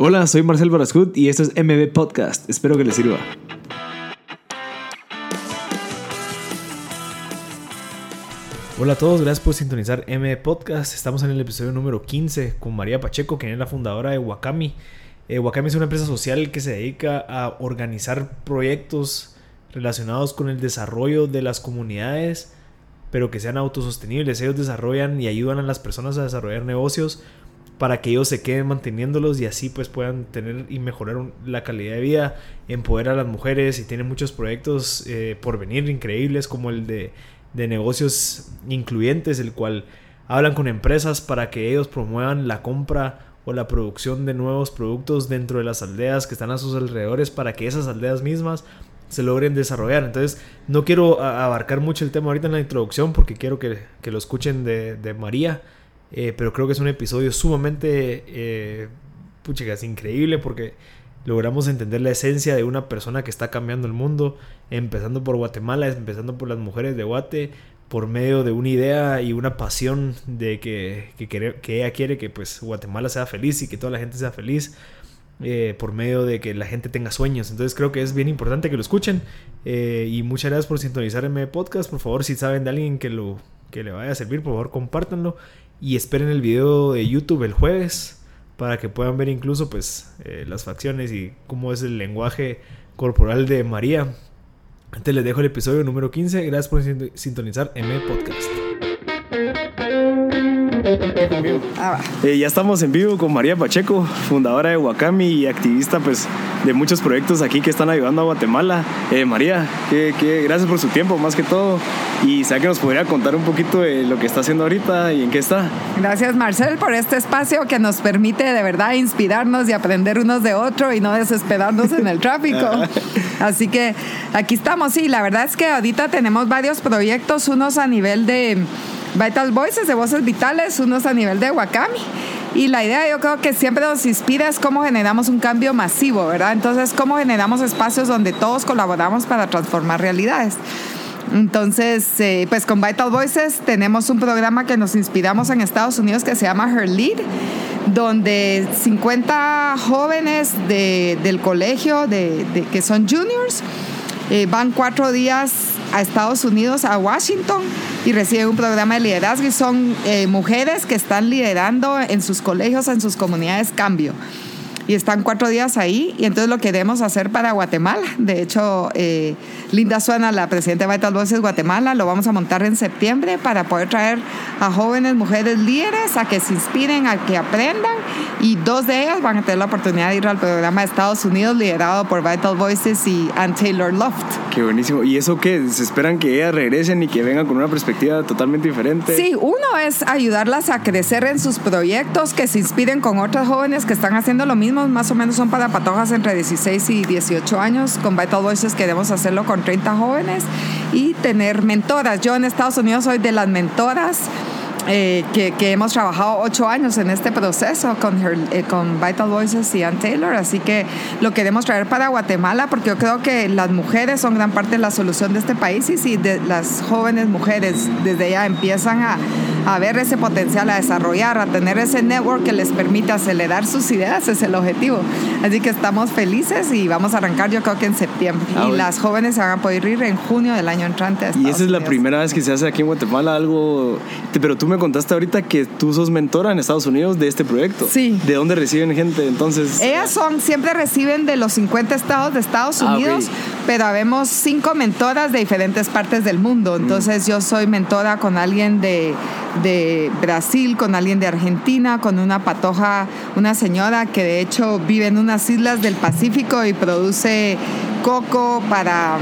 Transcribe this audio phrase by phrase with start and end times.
[0.00, 2.48] Hola, soy Marcel Barascut y esto es MB Podcast.
[2.48, 3.18] Espero que les sirva.
[8.78, 10.94] Hola a todos, gracias por sintonizar MB Podcast.
[10.94, 14.76] Estamos en el episodio número 15 con María Pacheco, quien es la fundadora de Wakami.
[15.28, 19.34] Eh, Wakami es una empresa social que se dedica a organizar proyectos
[19.72, 22.52] relacionados con el desarrollo de las comunidades,
[23.10, 24.40] pero que sean autosostenibles.
[24.42, 27.20] Ellos desarrollan y ayudan a las personas a desarrollar negocios
[27.78, 31.16] para que ellos se queden manteniéndolos y así pues puedan tener y mejorar
[31.46, 35.88] la calidad de vida, empoderar a las mujeres y tienen muchos proyectos eh, por venir
[35.88, 37.12] increíbles como el de,
[37.54, 39.84] de, negocios incluyentes, el cual
[40.26, 45.28] hablan con empresas para que ellos promuevan la compra o la producción de nuevos productos
[45.28, 48.64] dentro de las aldeas que están a sus alrededores para que esas aldeas mismas
[49.08, 50.04] se logren desarrollar.
[50.04, 54.10] Entonces, no quiero abarcar mucho el tema ahorita en la introducción porque quiero que, que
[54.10, 55.62] lo escuchen de, de María.
[56.12, 58.88] Eh, pero creo que es un episodio sumamente, eh,
[59.48, 60.74] es increíble porque
[61.24, 64.38] logramos entender la esencia de una persona que está cambiando el mundo,
[64.70, 67.50] empezando por Guatemala, empezando por las mujeres de Guate,
[67.88, 72.60] por medio de una idea y una pasión de que, que, ella quiere que pues
[72.60, 74.76] Guatemala sea feliz y que toda la gente sea feliz.
[75.40, 77.52] Eh, por medio de que la gente tenga sueños.
[77.52, 79.22] Entonces creo que es bien importante que lo escuchen.
[79.64, 81.88] Eh, y muchas gracias por sintonizar podcast.
[81.88, 83.38] Por favor, si saben de alguien que, lo,
[83.70, 85.36] que le vaya a servir, por favor, compártanlo
[85.80, 88.20] y esperen el video de YouTube el jueves
[88.56, 92.60] para que puedan ver incluso pues eh, las facciones y cómo es el lenguaje
[92.96, 94.14] corporal de María.
[94.90, 96.44] Antes les dejo el episodio número 15.
[96.46, 96.82] Gracias por
[97.14, 98.67] sintonizar M Podcast.
[101.78, 106.26] Ah, eh, ya estamos en vivo con María Pacheco, fundadora de Wakami y activista pues
[106.64, 108.82] de muchos proyectos aquí que están ayudando a Guatemala.
[109.12, 111.78] Eh, María, que, gracias por su tiempo más que todo
[112.26, 115.22] y sé que nos podría contar un poquito de lo que está haciendo ahorita y
[115.22, 115.68] en qué está.
[116.00, 120.54] Gracias Marcel por este espacio que nos permite de verdad inspirarnos y aprender unos de
[120.54, 122.68] otro y no desesperarnos en el tráfico.
[123.40, 123.94] Así que
[124.32, 128.58] aquí estamos, sí, la verdad es que ahorita tenemos varios proyectos, unos a nivel de
[129.14, 131.98] Vital Voices, de Voces Vitales, unos a nivel de Wakami.
[132.54, 136.26] Y la idea yo creo que siempre nos inspira es cómo generamos un cambio masivo,
[136.26, 136.52] ¿verdad?
[136.52, 140.54] Entonces, cómo generamos espacios donde todos colaboramos para transformar realidades.
[141.32, 146.24] Entonces, eh, pues con Vital Voices tenemos un programa que nos inspiramos en Estados Unidos
[146.24, 147.18] que se llama Her Lead,
[147.94, 153.62] donde 50 jóvenes del colegio que son juniors
[154.30, 155.50] eh, van cuatro días
[155.92, 157.62] a Estados Unidos, a Washington,
[158.04, 162.42] y reciben un programa de liderazgo y son eh, mujeres que están liderando en sus
[162.42, 164.14] colegios, en sus comunidades cambio
[164.88, 168.06] y están cuatro días ahí y entonces lo queremos hacer para Guatemala.
[168.16, 169.36] De hecho, eh,
[169.70, 173.64] Linda Suena, la presidenta de Vital Voices Guatemala, lo vamos a montar en septiembre para
[173.64, 174.18] poder traer
[174.60, 177.96] a jóvenes mujeres líderes a que se inspiren, a que aprendan
[178.40, 181.24] y dos de ellas van a tener la oportunidad de ir al programa de Estados
[181.24, 184.24] Unidos liderado por Vital Voices y Ann Taylor Loft.
[184.54, 185.04] Qué buenísimo.
[185.04, 185.68] ¿Y eso qué?
[185.68, 189.14] ¿Se esperan que ellas regresen y que vengan con una perspectiva totalmente diferente?
[189.14, 193.84] Sí, uno es ayudarlas a crecer en sus proyectos, que se inspiren con otras jóvenes
[193.84, 197.60] que están haciendo lo mismo más o menos son para patojas entre 16 y 18
[197.60, 197.98] años.
[198.02, 200.44] Con Vital Voices queremos hacerlo con 30 jóvenes
[200.92, 202.20] y tener mentoras.
[202.20, 204.20] Yo en Estados Unidos soy de las mentoras
[204.88, 208.20] eh, que, hemos trabajado ocho años en este proceso con,
[208.52, 210.86] eh, con Vital Voices y Ann Taylor, así que
[211.20, 214.78] lo queremos traer para Guatemala porque yo creo que las mujeres son gran parte de
[214.78, 219.18] la solución de este país y si de, las jóvenes mujeres desde ya empiezan a,
[219.66, 223.90] a ver ese potencial, a desarrollar, a tener ese network que les permite acelerar sus
[223.90, 225.00] ideas, es el objetivo.
[225.44, 228.46] Así que estamos felices y vamos a arrancar yo creo que en septiembre.
[228.56, 231.30] Ah, y las jóvenes se van a poder ir en junio del año entrante.
[231.38, 233.98] y esa es la primera vez que se hace aquí en Guatemala algo,
[234.40, 237.86] pero tú me contaste ahorita que tú sos mentora en Estados Unidos de este proyecto.
[237.90, 238.20] Sí.
[238.26, 239.80] ¿De dónde reciben gente entonces?
[239.80, 243.26] Ellas son, siempre reciben de los 50 estados de Estados ah, Unidos,
[243.66, 246.72] pero habemos cinco mentoras de diferentes partes del mundo.
[246.72, 246.82] Mm.
[246.82, 249.14] Entonces yo soy mentora con alguien de,
[249.62, 253.06] de Brasil, con alguien de Argentina, con una patoja,
[253.36, 257.58] una señora que de hecho vive en unas islas del Pacífico y produce
[258.02, 259.18] coco para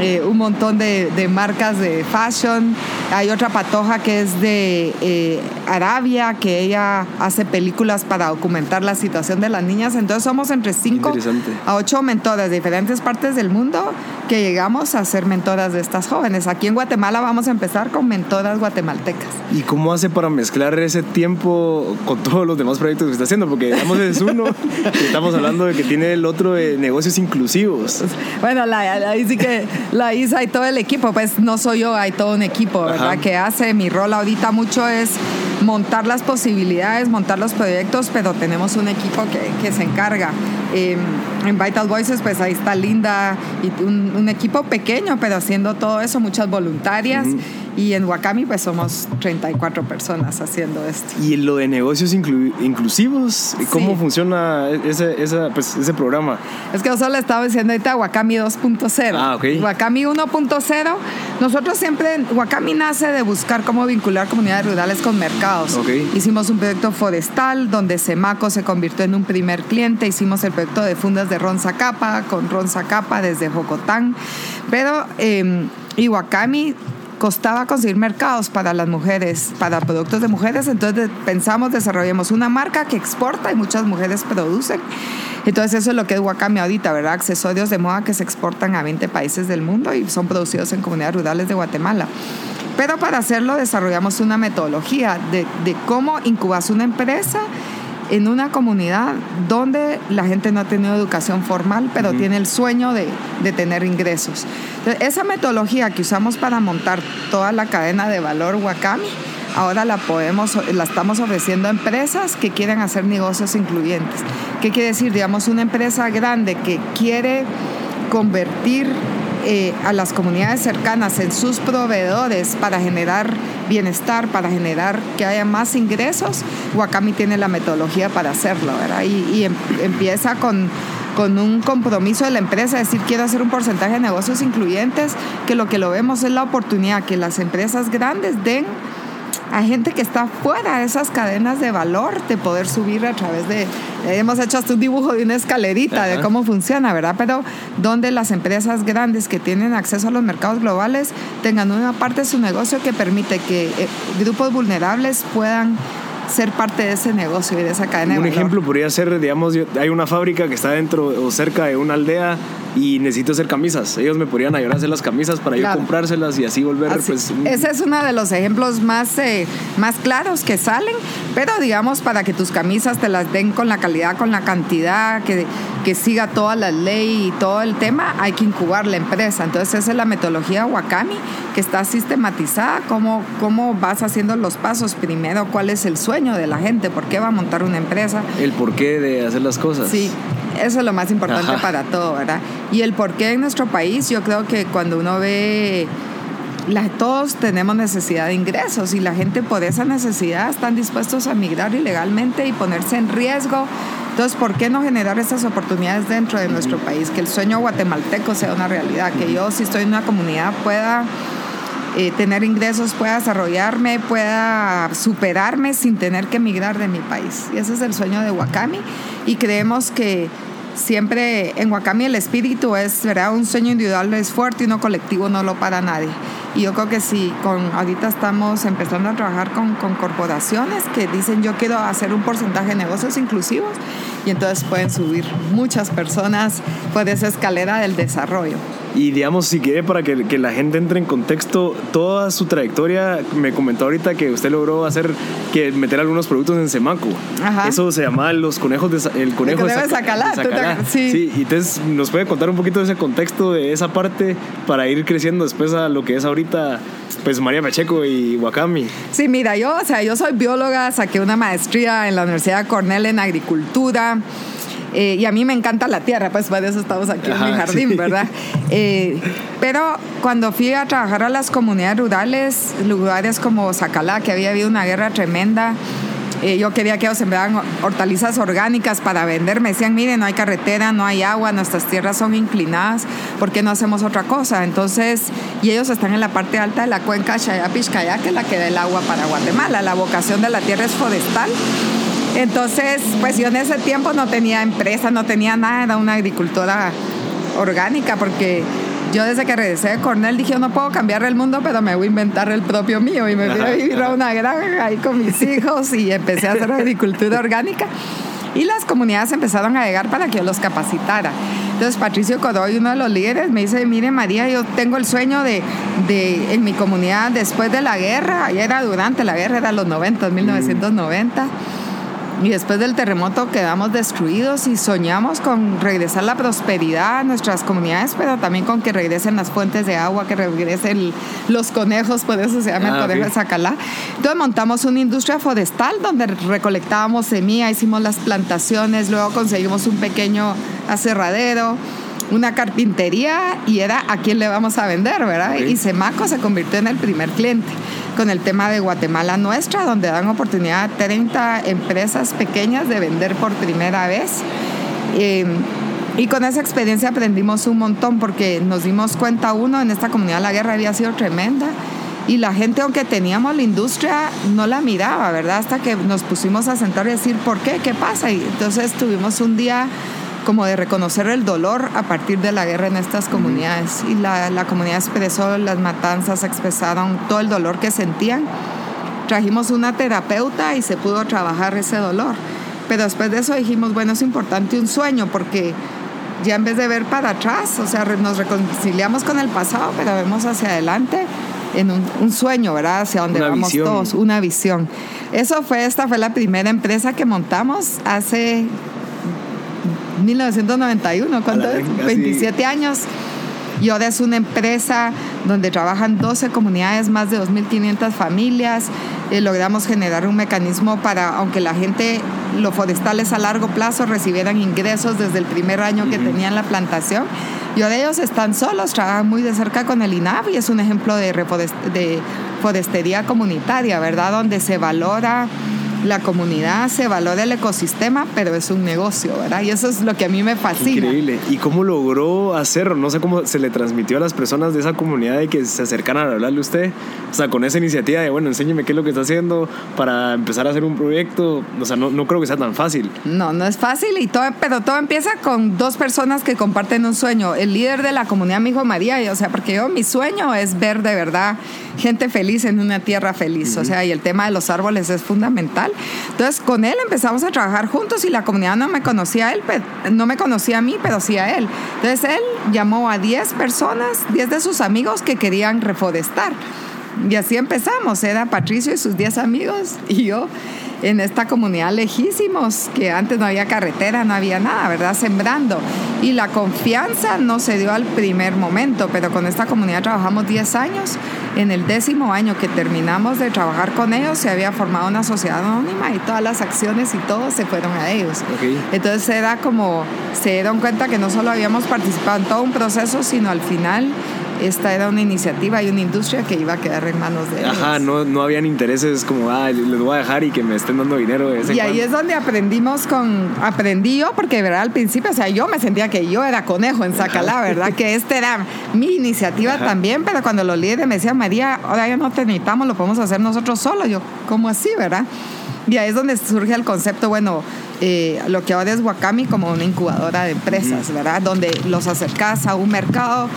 [0.00, 2.74] eh, un montón de, marcas de fashion.
[3.12, 8.94] Hay otra patoja que es de eh, Arabia, que ella hace películas para documentar la
[8.94, 9.94] situación de las niñas.
[9.94, 11.14] Entonces somos entre 5
[11.66, 13.92] a 8 mentoras de diferentes partes del mundo
[14.28, 16.46] que llegamos a ser mentoras de estas jóvenes.
[16.46, 19.28] Aquí en Guatemala vamos a empezar con mentoras guatemaltecas.
[19.52, 23.48] ¿Y cómo hace para mezclar ese tiempo con todos los demás proyectos que está haciendo?
[23.48, 24.44] Porque digamos es uno
[25.00, 28.04] y estamos hablando de que tiene el otro de negocios inclusivos.
[28.40, 32.12] Bueno, ahí sí que la hice y todo el equipo, pues no soy yo, hay
[32.12, 33.18] todo un equipo, ¿verdad?
[33.18, 35.10] Que hace, mi rol ahorita mucho es
[35.62, 40.30] montar las posibilidades, montar los proyectos, pero tenemos un equipo que, que se encarga.
[40.74, 40.96] Eh,
[41.46, 46.00] en Vital Voices, pues ahí está Linda y un, un, equipo pequeño, pero haciendo todo
[46.00, 47.26] eso, muchas voluntarias.
[47.26, 47.67] Uh -huh.
[47.78, 51.14] Y en Wakami, pues somos 34 personas haciendo esto.
[51.22, 53.54] ¿Y lo de negocios inclu inclusivos?
[53.70, 53.96] ¿Cómo sí.
[53.96, 56.40] funciona ese, ese, pues, ese programa?
[56.72, 59.12] Es que yo solo estaba diciendo ahorita Wakami 2.0.
[59.14, 59.44] Ah, ok.
[59.62, 60.94] Wakami 1.0,
[61.40, 65.76] nosotros siempre, Wakami nace de buscar cómo vincular comunidades rurales con mercados.
[65.76, 66.10] Okay.
[66.16, 70.08] Hicimos un proyecto forestal donde Semaco se convirtió en un primer cliente.
[70.08, 74.16] Hicimos el proyecto de fundas de Ron Zacapa con Ron Zacapa desde Jocotán.
[74.68, 76.74] Pero eh, Iwakami
[77.18, 82.84] costaba conseguir mercados para las mujeres, para productos de mujeres, entonces pensamos, desarrollemos una marca
[82.84, 84.80] que exporta y muchas mujeres producen.
[85.44, 87.12] Entonces eso es lo que es ahorita, ¿verdad?
[87.12, 90.82] Accesorios de moda que se exportan a 20 países del mundo y son producidos en
[90.82, 92.06] comunidades rurales de Guatemala.
[92.76, 97.40] Pero para hacerlo desarrollamos una metodología de, de cómo incubas una empresa
[98.10, 99.14] en una comunidad
[99.48, 102.18] donde la gente no ha tenido educación formal, pero uh -huh.
[102.18, 103.08] tiene el sueño de,
[103.42, 104.46] de tener ingresos.
[104.78, 107.00] Entonces, esa metodología que usamos para montar
[107.30, 109.08] toda la cadena de valor Wakami,
[109.56, 114.20] ahora la podemos, la estamos ofreciendo a empresas que quieren hacer negocios incluyentes.
[114.60, 115.12] ¿Qué quiere decir?
[115.12, 117.44] Digamos, una empresa grande que quiere
[118.10, 118.86] convertir
[119.50, 123.32] eh, a las comunidades cercanas en sus proveedores para generar
[123.66, 126.42] bienestar, para generar que haya más ingresos,
[126.74, 129.04] Wakami tiene la metodología para hacerlo, ¿verdad?
[129.04, 130.68] Y, em, empieza con,
[131.16, 135.14] con un compromiso de la empresa, es decir, quiero hacer un porcentaje de negocios incluyentes,
[135.46, 138.66] que lo que lo vemos es la oportunidad que las empresas grandes den
[139.52, 143.48] a gente que está fuera de esas cadenas de valor de poder subir a través
[143.48, 143.66] de
[144.06, 146.16] hemos hecho hasta un dibujo de una escalerita Ajá.
[146.16, 147.14] de cómo funciona, ¿verdad?
[147.16, 147.42] Pero
[147.78, 151.10] donde las empresas grandes que tienen acceso a los mercados globales
[151.42, 153.88] tengan una parte de su negocio que permite que eh,
[154.20, 155.76] grupos vulnerables puedan
[156.28, 158.34] ser parte de ese negocio y de esa cadena Un de valor.
[158.34, 162.36] ejemplo podría ser, digamos, hay una fábrica que está dentro o cerca de una aldea
[162.78, 163.98] y necesito hacer camisas.
[163.98, 165.74] Ellos me podrían ayudar a hacer las camisas para claro.
[165.74, 167.32] yo comprárselas y así volver, así, pues...
[167.44, 169.46] Ese es uno de los ejemplos más, eh,
[169.76, 170.94] más claros que salen,
[171.34, 175.22] pero digamos para que tus camisas te las den con la calidad, con la cantidad,
[175.24, 175.46] que,
[175.84, 179.44] que siga toda la ley y todo el tema, hay que incubar la empresa.
[179.44, 181.16] Entonces esa es la metodología Wakami,
[181.54, 184.94] que está sistematizada, cómo, cómo vas haciendo los pasos.
[184.94, 188.22] Primero, cuál es el sueño de la gente, por qué va a montar una empresa.
[188.40, 189.88] El porqué de hacer las cosas.
[189.88, 190.10] Sí,
[190.62, 191.62] eso es lo más importante Ajá.
[191.62, 192.40] para todo, ¿verdad?
[192.72, 195.86] Y el porqué en nuestro país, yo creo que cuando uno ve,
[196.68, 201.34] la, todos tenemos necesidad de ingresos y la gente por esa necesidad están dispuestos a
[201.34, 203.66] migrar ilegalmente y ponerse en riesgo.
[204.10, 207.10] Entonces, ¿por qué no generar estas oportunidades dentro de nuestro país?
[207.10, 211.04] Que el sueño guatemalteco sea una realidad, que yo si estoy en una comunidad pueda
[211.96, 217.46] eh, tener ingresos, pueda desarrollarme, pueda superarme sin tener que emigrar de mi país.
[217.54, 218.80] Y ese es el sueño de Wakami.
[219.26, 220.28] Y creemos que
[220.78, 223.34] siempre en Wakami el espíritu es, ¿verdad?
[223.34, 226.08] Un sueño individual es fuerte y uno colectivo no lo para nadie.
[226.54, 231.06] Y yo creo que sí, con, ahorita estamos empezando a trabajar con, con corporaciones que
[231.06, 233.72] dicen yo quiero hacer un porcentaje de negocios inclusivos
[234.24, 238.56] y entonces pueden subir muchas personas por esa escalera del desarrollo.
[238.94, 243.20] Y digamos, si quiere, para que, que, la gente entre en contexto, toda su trayectoria,
[243.36, 245.10] me comentó ahorita que usted logró hacer,
[245.52, 247.08] que meter algunos productos en Semaco.
[247.42, 247.68] Ajá.
[247.68, 250.30] Eso se llama los conejos de, el conejo el de, de Zacalá.
[250.30, 250.78] De Zacalá.
[250.86, 251.10] Sí.
[251.10, 251.32] sí.
[251.36, 255.04] Y entonces, ¿nos puede contar un poquito de ese contexto, de esa parte, para ir
[255.04, 256.80] creciendo después a lo que es ahorita,
[257.24, 258.88] pues, María Pacheco y Wakami?
[259.12, 262.68] Sí, mira, yo, o sea, yo soy bióloga, saqué una maestría en la Universidad de
[262.68, 264.18] Cornell en agricultura.
[264.94, 267.52] Eh, y a mí me encanta la tierra, pues por eso estamos aquí Ajá, en
[267.52, 267.96] mi jardín, sí.
[267.96, 268.26] ¿verdad?
[268.70, 269.20] Eh,
[269.60, 274.68] pero cuando fui a trabajar a las comunidades rurales, lugares como Zacalá, que había habido
[274.68, 275.74] una guerra tremenda,
[276.42, 279.60] eh, yo quería que ellos sembraran hortalizas orgánicas para vender.
[279.60, 283.04] Me decían, miren, no hay carretera, no hay agua, nuestras tierras son inclinadas,
[283.38, 284.64] ¿por qué no hacemos otra cosa?
[284.64, 285.24] Entonces,
[285.62, 288.56] y ellos están en la parte alta de la cuenca Chayapishcaya, que es la que
[288.56, 289.82] da el agua para Guatemala.
[289.82, 291.50] La vocación de la tierra es forestal.
[292.38, 296.92] Entonces, pues yo en ese tiempo no tenía empresa, no tenía nada, era una agricultora
[297.58, 298.62] orgánica, porque
[299.12, 301.96] yo desde que regresé de Cornell dije, yo no puedo cambiar el mundo, pero me
[301.96, 303.28] voy a inventar el propio mío.
[303.28, 306.52] Y me fui a vivir a una granja ahí con mis hijos y empecé a
[306.52, 307.86] hacer agricultura orgánica.
[308.54, 311.32] Y las comunidades empezaron a llegar para que yo los capacitara.
[311.72, 315.42] Entonces Patricio Codoy, uno de los líderes, me dice, mire María, yo tengo el sueño
[315.42, 315.60] de,
[316.06, 319.88] de en mi comunidad después de la guerra, ya era durante la guerra, era los
[319.88, 321.44] 90, 1990.
[321.44, 321.77] Mm
[322.42, 328.14] Y después del terremoto quedamos destruidos y soñamos con regresar la prosperidad a nuestras comunidades,
[328.16, 331.12] pero también con que regresen las fuentes de agua, que regresen
[331.48, 333.30] los conejos, por eso se llama el Ah, conejo de.
[333.30, 333.74] Zacalá.
[334.16, 340.54] Entonces montamos una industria forestal donde recolectábamos semilla, hicimos las plantaciones, luego conseguimos un pequeño
[340.88, 341.76] aserradero,
[342.30, 345.56] una carpintería y era a quién le vamos a vender, ¿verdad?
[345.56, 347.68] Y Semaco se convirtió en el primer cliente
[348.16, 353.34] con el tema de Guatemala Nuestra, donde dan oportunidad a 30 empresas pequeñas de vender
[353.36, 354.42] por primera vez.
[355.16, 355.46] Eh,
[356.16, 360.42] y con esa experiencia aprendimos un montón porque nos dimos cuenta, uno, en esta comunidad
[360.42, 361.68] la guerra había sido tremenda
[362.26, 365.58] y la gente, aunque teníamos la industria, no la miraba, ¿verdad?
[365.58, 367.80] Hasta que nos pusimos a sentar y decir, ¿por qué?
[367.82, 368.30] ¿Qué pasa?
[368.30, 369.86] Y entonces tuvimos un día
[370.48, 374.02] como de reconocer el dolor a partir de la guerra en estas comunidades.
[374.08, 378.44] Y la, la comunidad expresó las matanzas, expresaron todo el dolor que sentían.
[379.26, 382.34] Trajimos una terapeuta y se pudo trabajar ese dolor.
[382.88, 385.74] Pero después de eso dijimos, bueno, es importante un sueño porque
[386.42, 390.14] ya en vez de ver para atrás, o sea, nos reconciliamos con el pasado, pero
[390.14, 391.26] vemos hacia adelante
[391.74, 393.02] en un, un sueño, ¿verdad?
[393.02, 393.84] Hacia donde Una vamos visión.
[393.86, 394.88] todos, una visión.
[395.30, 398.66] Eso fue, esta fue la primera empresa que montamos hace
[400.28, 401.76] 1991, ¿cuánto es?
[401.76, 403.00] venga, 27 años.
[403.80, 405.12] Y ahora es una empresa
[405.46, 408.86] donde trabajan 12 comunidades, más de 2.500 familias.
[409.30, 412.20] Eh, logramos generar un mecanismo para, aunque la gente,
[412.58, 417.24] los forestales a largo plazo recibieran ingresos desde el primer año que tenían la plantación.
[417.76, 420.80] Y ahora ellos están solos, trabajan muy de cerca con el INAV y es un
[420.80, 422.20] ejemplo de, de
[422.60, 424.32] forestería comunitaria, ¿verdad?
[424.32, 425.46] Donde se valora
[426.04, 429.62] la comunidad, se valora el ecosistema, pero es un negocio, ¿verdad?
[429.62, 431.06] Y eso es lo que a mí me fascina.
[431.06, 431.38] Increíble.
[431.50, 432.94] ¿Y cómo logró hacerlo?
[432.94, 435.82] No sé cómo se le transmitió a las personas de esa comunidad de que se
[435.82, 436.92] acercaran a hablarle a usted.
[437.30, 440.34] O sea, con esa iniciativa de, bueno, enséñeme qué es lo que está haciendo para
[440.34, 441.64] empezar a hacer un proyecto.
[441.80, 443.10] O sea, no, no creo que sea tan fácil.
[443.24, 447.14] No, no es fácil, y todo, pero todo empieza con dos personas que comparten un
[447.14, 447.54] sueño.
[447.54, 450.54] El líder de la comunidad, mi hijo María, y, o sea, porque yo mi sueño
[450.54, 451.56] es ver de verdad
[451.98, 455.22] gente feliz en una tierra feliz, o sea, y el tema de los árboles es
[455.22, 455.92] fundamental.
[456.30, 459.62] Entonces, con él empezamos a trabajar juntos y la comunidad no me conocía a él,
[460.12, 461.68] no me conocía a mí, pero sí a él.
[461.96, 466.52] Entonces, él llamó a 10 personas, 10 de sus amigos que querían reforestar.
[467.28, 470.48] Y así empezamos, era Patricio y sus 10 amigos y yo
[471.02, 475.14] en esta comunidad lejísimos, que antes no había carretera, no había nada, ¿verdad?
[475.14, 475.80] Sembrando.
[476.22, 480.74] Y la confianza no se dio al primer momento, pero con esta comunidad trabajamos 10
[480.74, 481.16] años.
[481.56, 485.60] En el décimo año que terminamos de trabajar con ellos, se había formado una sociedad
[485.60, 488.42] anónima y todas las acciones y todo se fueron a ellos.
[488.54, 488.92] Ok.
[488.92, 490.04] Entonces era como,
[490.40, 494.12] se dieron cuenta que no solo habíamos participado en todo un proceso, sino al final
[494.60, 497.76] esta era una iniciativa y una industria que iba a quedar en manos de ellos.
[497.76, 500.98] Ajá, no, no habían intereses como, ah, les voy a dejar y que me estén
[500.98, 505.30] dando dinero de Y ahí es donde aprendimos con, aprendí yo, porque verdad al principio,
[505.30, 507.92] o sea, yo me sentía que yo era conejo en Zacalá, ¿verdad?
[507.92, 509.86] Que esta era mi iniciativa Ajá.
[509.86, 513.18] también, pero cuando los líderes me decían, María, ahora ya no te necesitamos, lo podemos
[513.18, 515.24] hacer nosotros solos, yo, ¿cómo así, verdad?
[515.88, 517.62] Y ahí es donde surge el concepto, bueno,
[518.00, 521.40] eh, lo que ahora es Wakami como una incubadora de empresas, ¿verdad?
[521.40, 523.48] Donde los acercas a un mercado,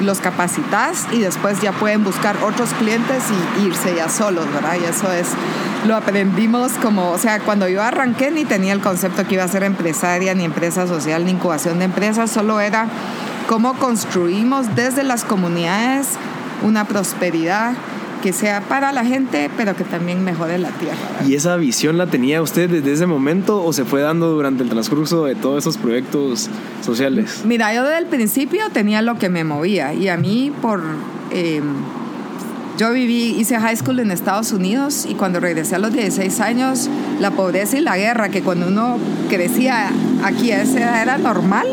[0.00, 3.22] los capacitas y después ya pueden buscar otros clientes
[3.58, 4.76] y irse ya solos, ¿verdad?
[4.80, 5.28] Y eso es,
[5.86, 9.48] lo aprendimos como, o sea, cuando yo arranqué ni tenía el concepto que iba a
[9.48, 12.86] ser empresaria, ni empresa social, ni incubación de empresas, solo era
[13.48, 16.08] cómo construimos desde las comunidades
[16.62, 17.74] una prosperidad
[18.22, 20.96] que sea para la gente, pero que también mejore la tierra.
[21.12, 21.26] ¿verdad?
[21.28, 24.68] ¿Y esa visión la tenía usted desde ese momento o se fue dando durante el
[24.68, 26.48] transcurso de todos esos proyectos
[26.84, 27.42] sociales?
[27.44, 30.82] Mira, yo desde el principio tenía lo que me movía y a mí por...
[31.30, 31.62] eh,
[32.78, 36.88] yo viví, hice high school en Estados Unidos y cuando regresé a los 16 años,
[37.18, 38.98] la pobreza y la guerra, que cuando uno
[39.28, 39.90] crecía
[40.22, 41.66] aquí a esa edad era normal,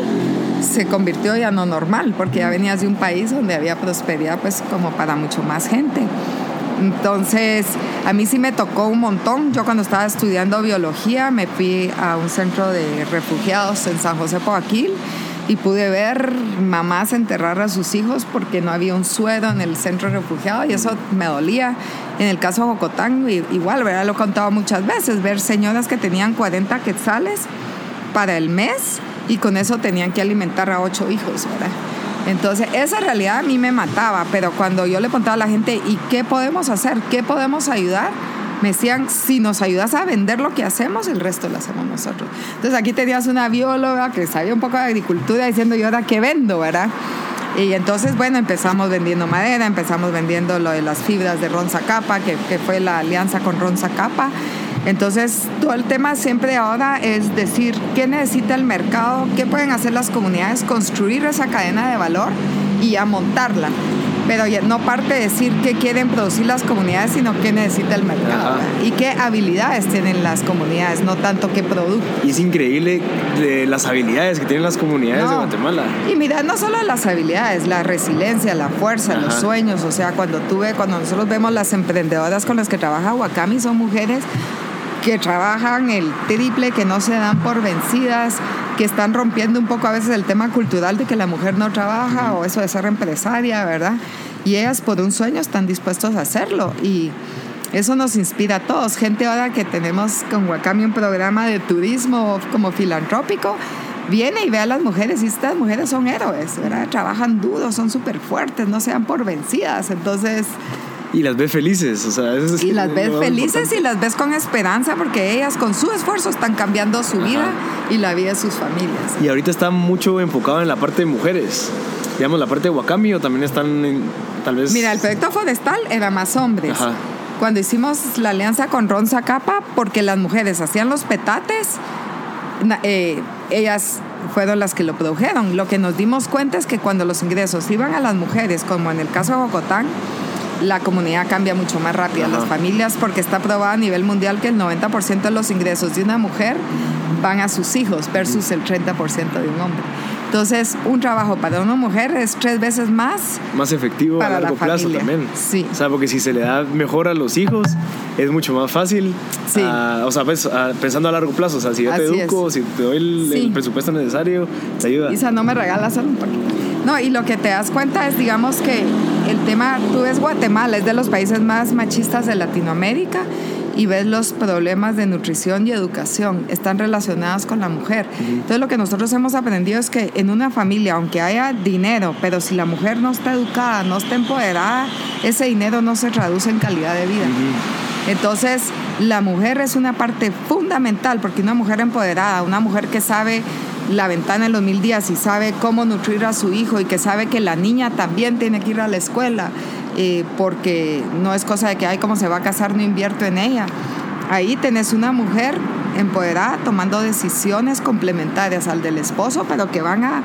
[0.60, 4.62] se convirtió ya no normal, porque ya venías de un país donde había prosperidad pues
[4.70, 6.02] como para mucho más gente.
[6.80, 7.66] Entonces,
[8.04, 9.52] a mí sí me tocó un montón.
[9.52, 14.40] Yo cuando estaba estudiando biología me fui a un centro de refugiados en San José
[14.40, 14.92] Poaquil
[15.48, 19.76] y pude ver mamás enterrar a sus hijos porque no había un suero en el
[19.76, 21.74] centro de refugiados y eso me dolía.
[22.18, 24.04] En el caso de Jocotán, igual, ¿verdad?
[24.04, 27.42] Lo he contado muchas veces, ver señoras que tenían 40 quetzales
[28.12, 31.70] para el mes y con eso tenían que alimentar a ocho hijos, ¿verdad?
[32.26, 35.76] Entonces, esa realidad a mí me mataba, pero cuando yo le preguntaba a la gente,
[35.86, 36.98] ¿y qué podemos hacer?
[37.10, 38.10] ¿Qué podemos ayudar?
[38.62, 42.28] Me decían, si nos ayudas a vender lo que hacemos, el resto lo hacemos nosotros.
[42.56, 46.18] Entonces, aquí tenías una bióloga que sabía un poco de agricultura diciendo, ¿y ahora qué
[46.18, 46.88] vendo, verdad?
[47.58, 52.18] Y entonces, bueno, empezamos vendiendo madera, empezamos vendiendo lo de las fibras de Ronza Capa,
[52.20, 54.30] que, que fue la alianza con Ronza Capa.
[54.86, 59.92] Entonces, todo el tema siempre ahora es decir qué necesita el mercado, qué pueden hacer
[59.92, 62.28] las comunidades, construir esa cadena de valor
[62.80, 63.68] y a montarla.
[64.28, 68.58] Pero no parte de decir qué quieren producir las comunidades, sino qué necesita el mercado
[68.84, 72.04] y qué habilidades tienen las comunidades, no tanto qué producto.
[72.24, 73.00] Y es increíble
[73.40, 75.84] de las habilidades que tienen las comunidades de Guatemala.
[76.12, 79.84] Y mira, no solo las habilidades, la resiliencia, la fuerza, los sueños.
[79.84, 83.76] O sea, cuando tuve, cuando nosotros vemos las emprendedoras con las que trabaja Wakami, son
[83.76, 84.24] mujeres
[85.06, 88.34] que trabajan el triple, que no se dan por vencidas,
[88.76, 91.70] que están rompiendo un poco a veces el tema cultural de que la mujer no
[91.70, 93.92] trabaja o eso de ser empresaria, ¿verdad?
[94.44, 97.12] Y ellas por un sueño están dispuestos a hacerlo y
[97.72, 98.96] eso nos inspira a todos.
[98.96, 103.56] Gente ahora que tenemos con Wakami un programa de turismo como filantrópico,
[104.10, 106.88] viene y ve a las mujeres y estas mujeres son héroes, ¿verdad?
[106.88, 109.92] Trabajan duro, son súper fuertes, no se dan por vencidas.
[109.92, 110.48] Entonces,
[111.12, 114.96] y las ves felices, o sea, y las ves felices y las ves con esperanza
[114.96, 117.50] porque ellas con su esfuerzo están cambiando su vida
[117.90, 119.16] y la vida de sus familias.
[119.22, 121.70] Y ahorita está mucho enfocado en la parte de mujeres,
[122.18, 124.02] digamos la parte de Wakami o también están en,
[124.44, 124.72] tal vez.
[124.72, 126.72] Mira, el proyecto forestal era más hombres.
[126.72, 126.92] Ajá.
[127.38, 131.76] Cuando hicimos la alianza con Ron Zacapa, porque las mujeres hacían los petates,
[132.82, 133.20] eh,
[133.50, 133.98] ellas
[134.32, 135.54] fueron las que lo produjeron.
[135.54, 138.90] Lo que nos dimos cuenta es que cuando los ingresos iban a las mujeres, como
[138.90, 139.84] en el caso de Bogotá,
[140.62, 142.28] la comunidad cambia mucho más rápido.
[142.28, 146.02] Las familias, porque está probado a nivel mundial que el 90% de los ingresos de
[146.02, 146.56] una mujer
[147.22, 148.94] van a sus hijos versus el 30%
[149.32, 149.82] de un hombre.
[150.26, 153.40] Entonces, un trabajo para una mujer es tres veces más.
[153.54, 155.26] Más efectivo a largo plazo también.
[155.34, 155.64] Sí.
[155.70, 157.68] O sea, porque si se le da mejor a los hijos,
[158.18, 159.14] es mucho más fácil.
[159.48, 159.62] Sí.
[159.62, 160.48] o sea, pues,
[160.80, 163.92] pensando a largo plazo, o sea, si yo te educo, si te doy el, presupuesto
[163.92, 164.48] necesario,
[164.80, 165.12] te ayuda.
[165.12, 166.75] Isa, no me regalas poquito.
[166.86, 168.84] No, y lo que te das cuenta es, digamos, que
[169.28, 173.22] el tema, tú ves Guatemala, es de los países más machistas de Latinoamérica
[173.76, 178.06] y ves los problemas de nutrición y educación, están relacionados con la mujer.
[178.20, 182.40] Entonces lo que nosotros hemos aprendido es que en una familia, aunque haya dinero, pero
[182.40, 184.86] si la mujer no está educada, no está empoderada,
[185.24, 187.26] ese dinero no se traduce en calidad de vida.
[188.08, 188.62] Entonces,
[189.00, 193.42] la mujer es una parte fundamental, porque una mujer empoderada, una mujer que sabe
[193.90, 196.98] la ventana en los mil días y sabe cómo nutrir a su hijo y que
[196.98, 199.50] sabe que la niña también tiene que ir a la escuela,
[199.96, 203.24] eh, porque no es cosa de que, ay, cómo se va a casar, no invierto
[203.24, 203.66] en ella.
[204.30, 205.56] Ahí tenés una mujer
[205.96, 210.22] empoderada tomando decisiones complementarias al del esposo, pero que van a,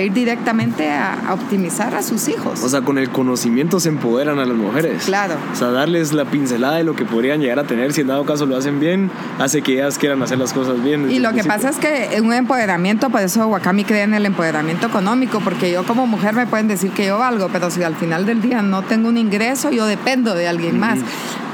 [0.00, 2.62] ir directamente a, optimizar a sus hijos.
[2.62, 5.04] O sea, con el conocimiento se empoderan a las mujeres.
[5.04, 5.34] Claro.
[5.52, 8.24] O sea, darles la pincelada de lo que podrían llegar a tener, si en dado
[8.24, 11.10] caso lo hacen bien, hace que ellas quieran hacer las cosas bien.
[11.10, 14.86] Y lo que pasa es que un empoderamiento, por eso Wakami cree en el empoderamiento
[14.86, 18.26] económico, porque yo como mujer me pueden decir que yo valgo, pero si al final
[18.26, 20.98] del día no tengo un ingreso, yo dependo de alguien más.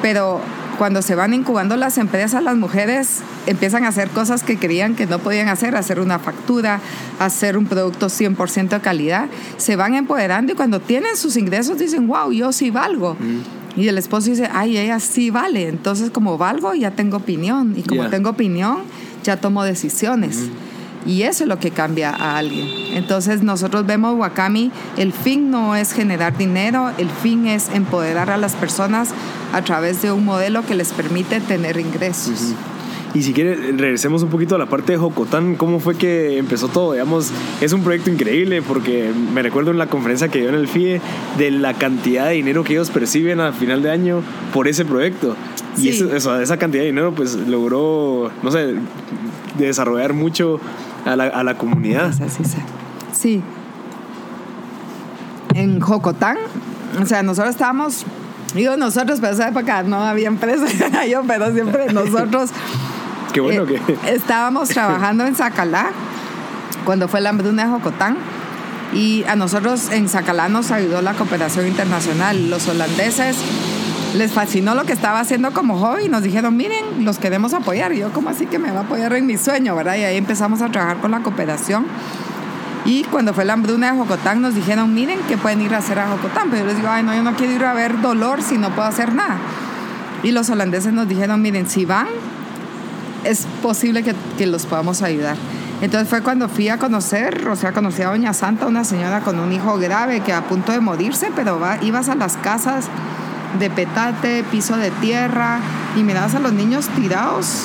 [0.02, 0.40] Pero
[0.80, 5.04] cuando se van incubando las empresas, las mujeres empiezan a hacer cosas que creían que
[5.04, 6.80] no podían hacer, hacer una factura,
[7.18, 12.06] hacer un producto 100% de calidad, se van empoderando y cuando tienen sus ingresos dicen,
[12.06, 13.18] wow, yo sí valgo.
[13.76, 15.68] Y el esposo dice, ay, ella sí vale.
[15.68, 17.74] Entonces, como valgo, ya tengo opinión.
[17.76, 18.78] Y como tengo opinión,
[19.22, 20.48] ya tomo decisiones.
[21.06, 22.68] Y eso es lo que cambia a alguien.
[22.92, 28.36] Entonces nosotros vemos Wakami, el fin no es generar dinero, el fin es empoderar a
[28.36, 29.10] las personas
[29.52, 32.54] a través de un modelo que les permite tener ingresos.
[33.12, 35.56] Y si quiere, regresemos un poquito a la parte de Jocotán.
[35.56, 36.92] ¿Cómo fue que empezó todo?
[36.92, 40.68] Digamos, es un proyecto increíble porque me recuerdo en la conferencia que dio en el
[40.68, 41.00] FIE
[41.36, 45.34] de la cantidad de dinero que ellos perciben a final de año por ese proyecto.
[45.76, 48.76] Y eso, esa cantidad de dinero pues logró, no sé,
[49.58, 50.60] desarrollar mucho
[51.04, 52.12] a la, a la comunidad.
[53.12, 53.42] Sí.
[55.54, 56.36] En Jocotán,
[57.00, 58.04] o sea, nosotros estábamos,
[58.54, 60.66] digo nosotros, pero esa época no había empresa,
[61.10, 62.50] yo, pero siempre nosotros.
[63.32, 64.14] Qué bueno eh, que.
[64.14, 65.90] Estábamos trabajando en Zacalá
[66.84, 68.16] cuando fue la hambruna de Jocotán.
[68.92, 72.50] Y a nosotros en Zacalá nos ayudó la cooperación internacional.
[72.50, 73.36] Los holandeses
[74.14, 77.92] les fascinó lo que estaba haciendo como hobby nos dijeron, miren, los queremos apoyar.
[77.92, 79.96] Y yo, ¿cómo así que me va a apoyar en mi sueño, verdad?
[79.96, 81.86] Y ahí empezamos a trabajar con la cooperación.
[82.84, 85.98] Y cuando fue la hambruna de Jocotán, nos dijeron, miren, ¿qué pueden ir a hacer
[85.98, 86.48] a Jocotán?
[86.50, 88.70] Pero yo les digo, ay, no, yo no quiero ir a ver dolor si no
[88.70, 89.36] puedo hacer nada.
[90.22, 92.08] Y los holandeses nos dijeron, miren, si van,
[93.24, 95.36] es posible que, que los podamos ayudar.
[95.82, 99.38] Entonces fue cuando fui a conocer, o sea, conocí a Doña Santa, una señora con
[99.38, 102.86] un hijo grave que a punto de morirse, pero va, ibas a las casas
[103.58, 105.60] de petate, piso de tierra,
[105.96, 107.64] y mirabas a los niños tirados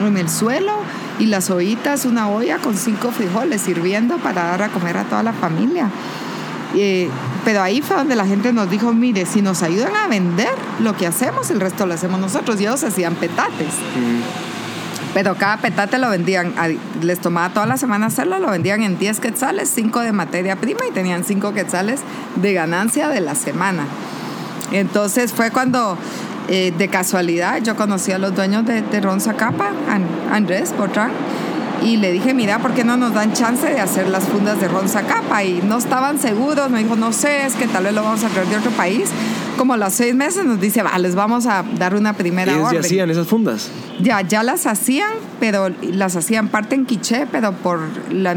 [0.00, 0.72] en el suelo
[1.18, 5.22] y las ollitas, una olla con cinco frijoles sirviendo para dar a comer a toda
[5.22, 5.88] la familia.
[6.72, 7.12] pero
[7.44, 10.94] pero ahí fue donde la gente nos dijo, mire, si nos ayudan a vender lo
[10.94, 12.60] que hacemos, el resto lo hacemos nosotros.
[12.60, 13.74] Y ellos hacían petates.
[15.14, 16.54] Pero cada petate lo vendían,
[17.00, 20.80] les tomaba toda la semana hacerlo, lo vendían en 10 quetzales, 5 de materia prima
[20.88, 22.00] y tenían 5 quetzales
[22.36, 23.84] de ganancia de la semana.
[24.72, 25.96] Entonces fue cuando
[26.48, 29.70] eh, de casualidad yo conocí a los dueños de, de Ron Zacapa,
[30.32, 31.12] Andrés Botrán,
[31.82, 34.68] y le dije, mira, ¿por qué no nos dan chance de hacer las fundas de
[34.68, 35.44] Ron Zacapa?
[35.44, 38.28] Y no estaban seguros, me dijo, no sé, es que tal vez lo vamos a
[38.28, 39.10] traer de otro país.
[39.56, 42.66] Como a los seis meses nos dice, va, les vamos a dar una primera ¿Ellos
[42.66, 42.82] orden.
[42.82, 43.70] ya hacían esas fundas?
[44.00, 47.80] Ya, ya las hacían, pero las hacían parte en quiché, pero por
[48.10, 48.36] las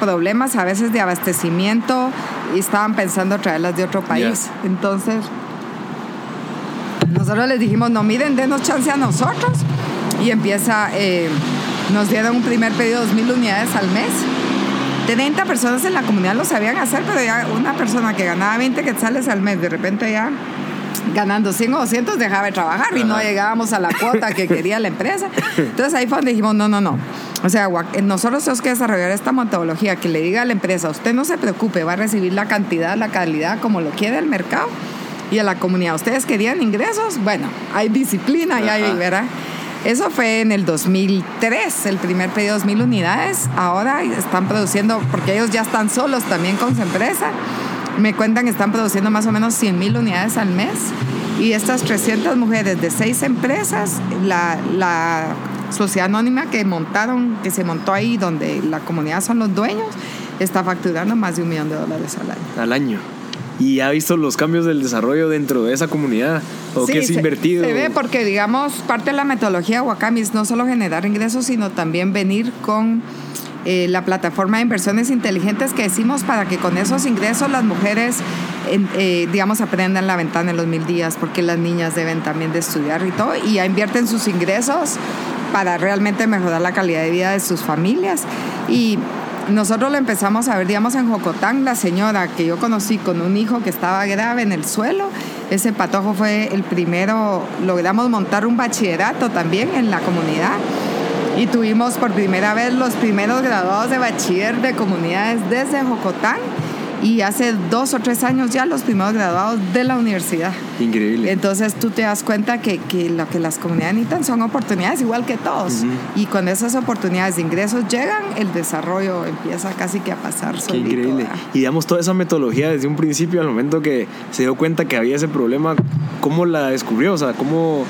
[0.00, 2.10] problemas a veces de abastecimiento
[2.54, 4.48] y estaban pensando traerlas de otro país.
[4.64, 5.24] Entonces,
[7.12, 9.58] nosotros les dijimos, no, miren, denos chance a nosotros.
[10.22, 11.28] Y empieza, eh,
[11.92, 14.10] nos dieron un primer pedido de 2.000 unidades al mes.
[15.06, 18.82] 30 personas en la comunidad lo sabían hacer, pero ya una persona que ganaba 20
[18.82, 20.30] quetzales al mes, de repente ya
[21.14, 24.78] ganando 100 o 200 dejaba de trabajar y no llegábamos a la cuota que quería
[24.78, 25.28] la empresa.
[25.58, 26.98] Entonces ahí fue donde dijimos, no, no, no.
[27.44, 27.68] O sea,
[28.02, 31.36] nosotros tenemos que desarrollar esta metodología que le diga a la empresa, usted no se
[31.36, 34.68] preocupe, va a recibir la cantidad, la calidad como lo quiere el mercado
[35.30, 35.94] y a la comunidad.
[35.94, 37.22] ¿Ustedes querían ingresos?
[37.22, 39.24] Bueno, hay disciplina y hay, ¿verdad?
[39.84, 43.50] Eso fue en el 2003, el primer pedido de 2.000 unidades.
[43.54, 47.26] Ahora están produciendo, porque ellos ya están solos también con su empresa.
[47.98, 50.78] Me cuentan que están produciendo más o menos 100.000 unidades al mes.
[51.38, 55.26] Y estas 300 mujeres de seis empresas, la, la
[55.74, 59.88] sociedad anónima que montaron, que se montó ahí, donde la comunidad son los dueños,
[60.38, 62.40] está facturando más de un millón de dólares al año.
[62.56, 62.98] Al año
[63.58, 66.42] y ha visto los cambios del desarrollo dentro de esa comunidad
[66.74, 67.64] o que es invertido.
[67.64, 71.46] Se ve porque, digamos, parte de la metodología de Wakami es no solo generar ingresos,
[71.46, 73.02] sino también venir con
[73.64, 78.16] eh, la plataforma de inversiones inteligentes que decimos para que con esos ingresos las mujeres,
[78.70, 82.58] eh, digamos, aprendan la ventana en los mil días, porque las niñas deben también de
[82.58, 84.96] estudiar y todo, y ya invierten sus ingresos
[85.54, 88.24] para realmente mejorar la calidad de vida de sus familias.
[88.68, 88.98] Y
[89.48, 93.36] nosotros lo empezamos a ver, digamos, en Jocotán, la señora que yo conocí con un
[93.36, 95.10] hijo que estaba grave en el suelo.
[95.50, 100.56] Ese patojo fue el primero, logramos montar un bachillerato también en la comunidad.
[101.38, 106.38] Y tuvimos por primera vez los primeros graduados de bachiller de comunidades desde Jocotán
[107.04, 110.52] y hace dos o tres años ya los primeros graduados de la universidad.
[110.80, 111.30] Increíble.
[111.30, 115.26] Entonces tú te das cuenta que, que lo que las comunidades necesitan son oportunidades igual
[115.26, 115.84] que todos.
[116.16, 120.56] Y con esas oportunidades de ingresos llegan, el desarrollo empieza casi que a pasar.
[120.66, 121.26] Qué increíble.
[121.52, 124.96] Y digamos, toda esa metodología desde un principio, al momento que se dio cuenta que
[124.96, 125.76] había ese problema,
[126.22, 127.12] ¿cómo la descubrió?
[127.12, 127.84] O sea, ¿cómo...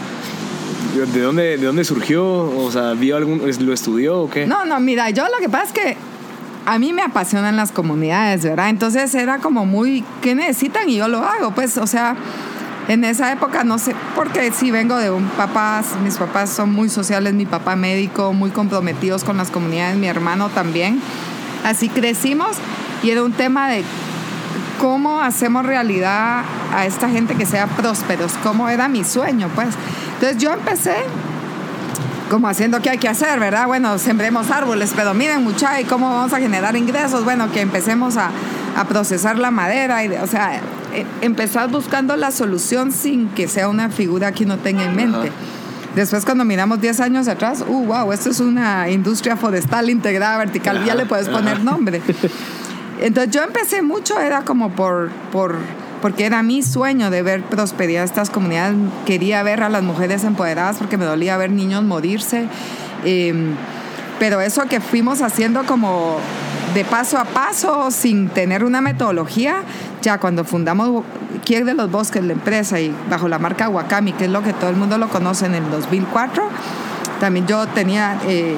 [1.13, 2.25] ¿De dónde, ¿De dónde surgió?
[2.25, 4.47] O sea, ¿vio algún, ¿lo estudió o qué?
[4.47, 5.97] No, no, mira, yo lo que pasa es que
[6.67, 8.69] a mí me apasionan las comunidades, ¿verdad?
[8.69, 10.89] Entonces era como muy, ¿qué necesitan?
[10.89, 12.17] Y yo lo hago, pues, o sea,
[12.89, 16.89] en esa época no sé, porque sí vengo de un papá, mis papás son muy
[16.89, 21.01] sociales, mi papá médico, muy comprometidos con las comunidades, mi hermano también.
[21.65, 22.57] Así crecimos
[23.03, 23.85] y era un tema de
[24.81, 26.43] cómo hacemos realidad
[26.75, 29.69] a esta gente que sea prósperos, cómo era mi sueño, pues.
[30.15, 30.97] Entonces yo empecé
[32.31, 33.67] como haciendo qué hay que hacer, ¿verdad?
[33.67, 37.25] Bueno, sembremos árboles, pero miren mucha, ¿y cómo vamos a generar ingresos?
[37.25, 38.31] Bueno, que empecemos a,
[38.77, 40.61] a procesar la madera, y, o sea,
[40.95, 45.33] e, empezar buscando la solución sin que sea una figura que uno tenga en mente.
[45.95, 50.85] Después cuando miramos 10 años atrás, uh, wow, esto es una industria forestal integrada vertical,
[50.85, 52.03] ya le puedes poner nombre.
[53.01, 55.57] Entonces yo empecé mucho, era como por, por
[56.05, 58.77] porque era mi sueño de ver prosperidad en estas comunidades.
[59.07, 62.47] Quería ver a las mujeres empoderadas porque me dolía ver niños morirse.
[63.07, 63.55] Em,
[64.19, 66.19] pero eso que fuimos haciendo como
[66.75, 69.63] de paso a paso, sin tener una metodología,
[70.03, 71.05] ya cuando fundamos
[71.43, 74.53] Kier de los Bosques, la empresa, y bajo la marca Wakami, que es lo que
[74.53, 76.51] todo el mundo lo conoce en el 2004,
[77.19, 78.19] también yo tenía...
[78.27, 78.57] Eh,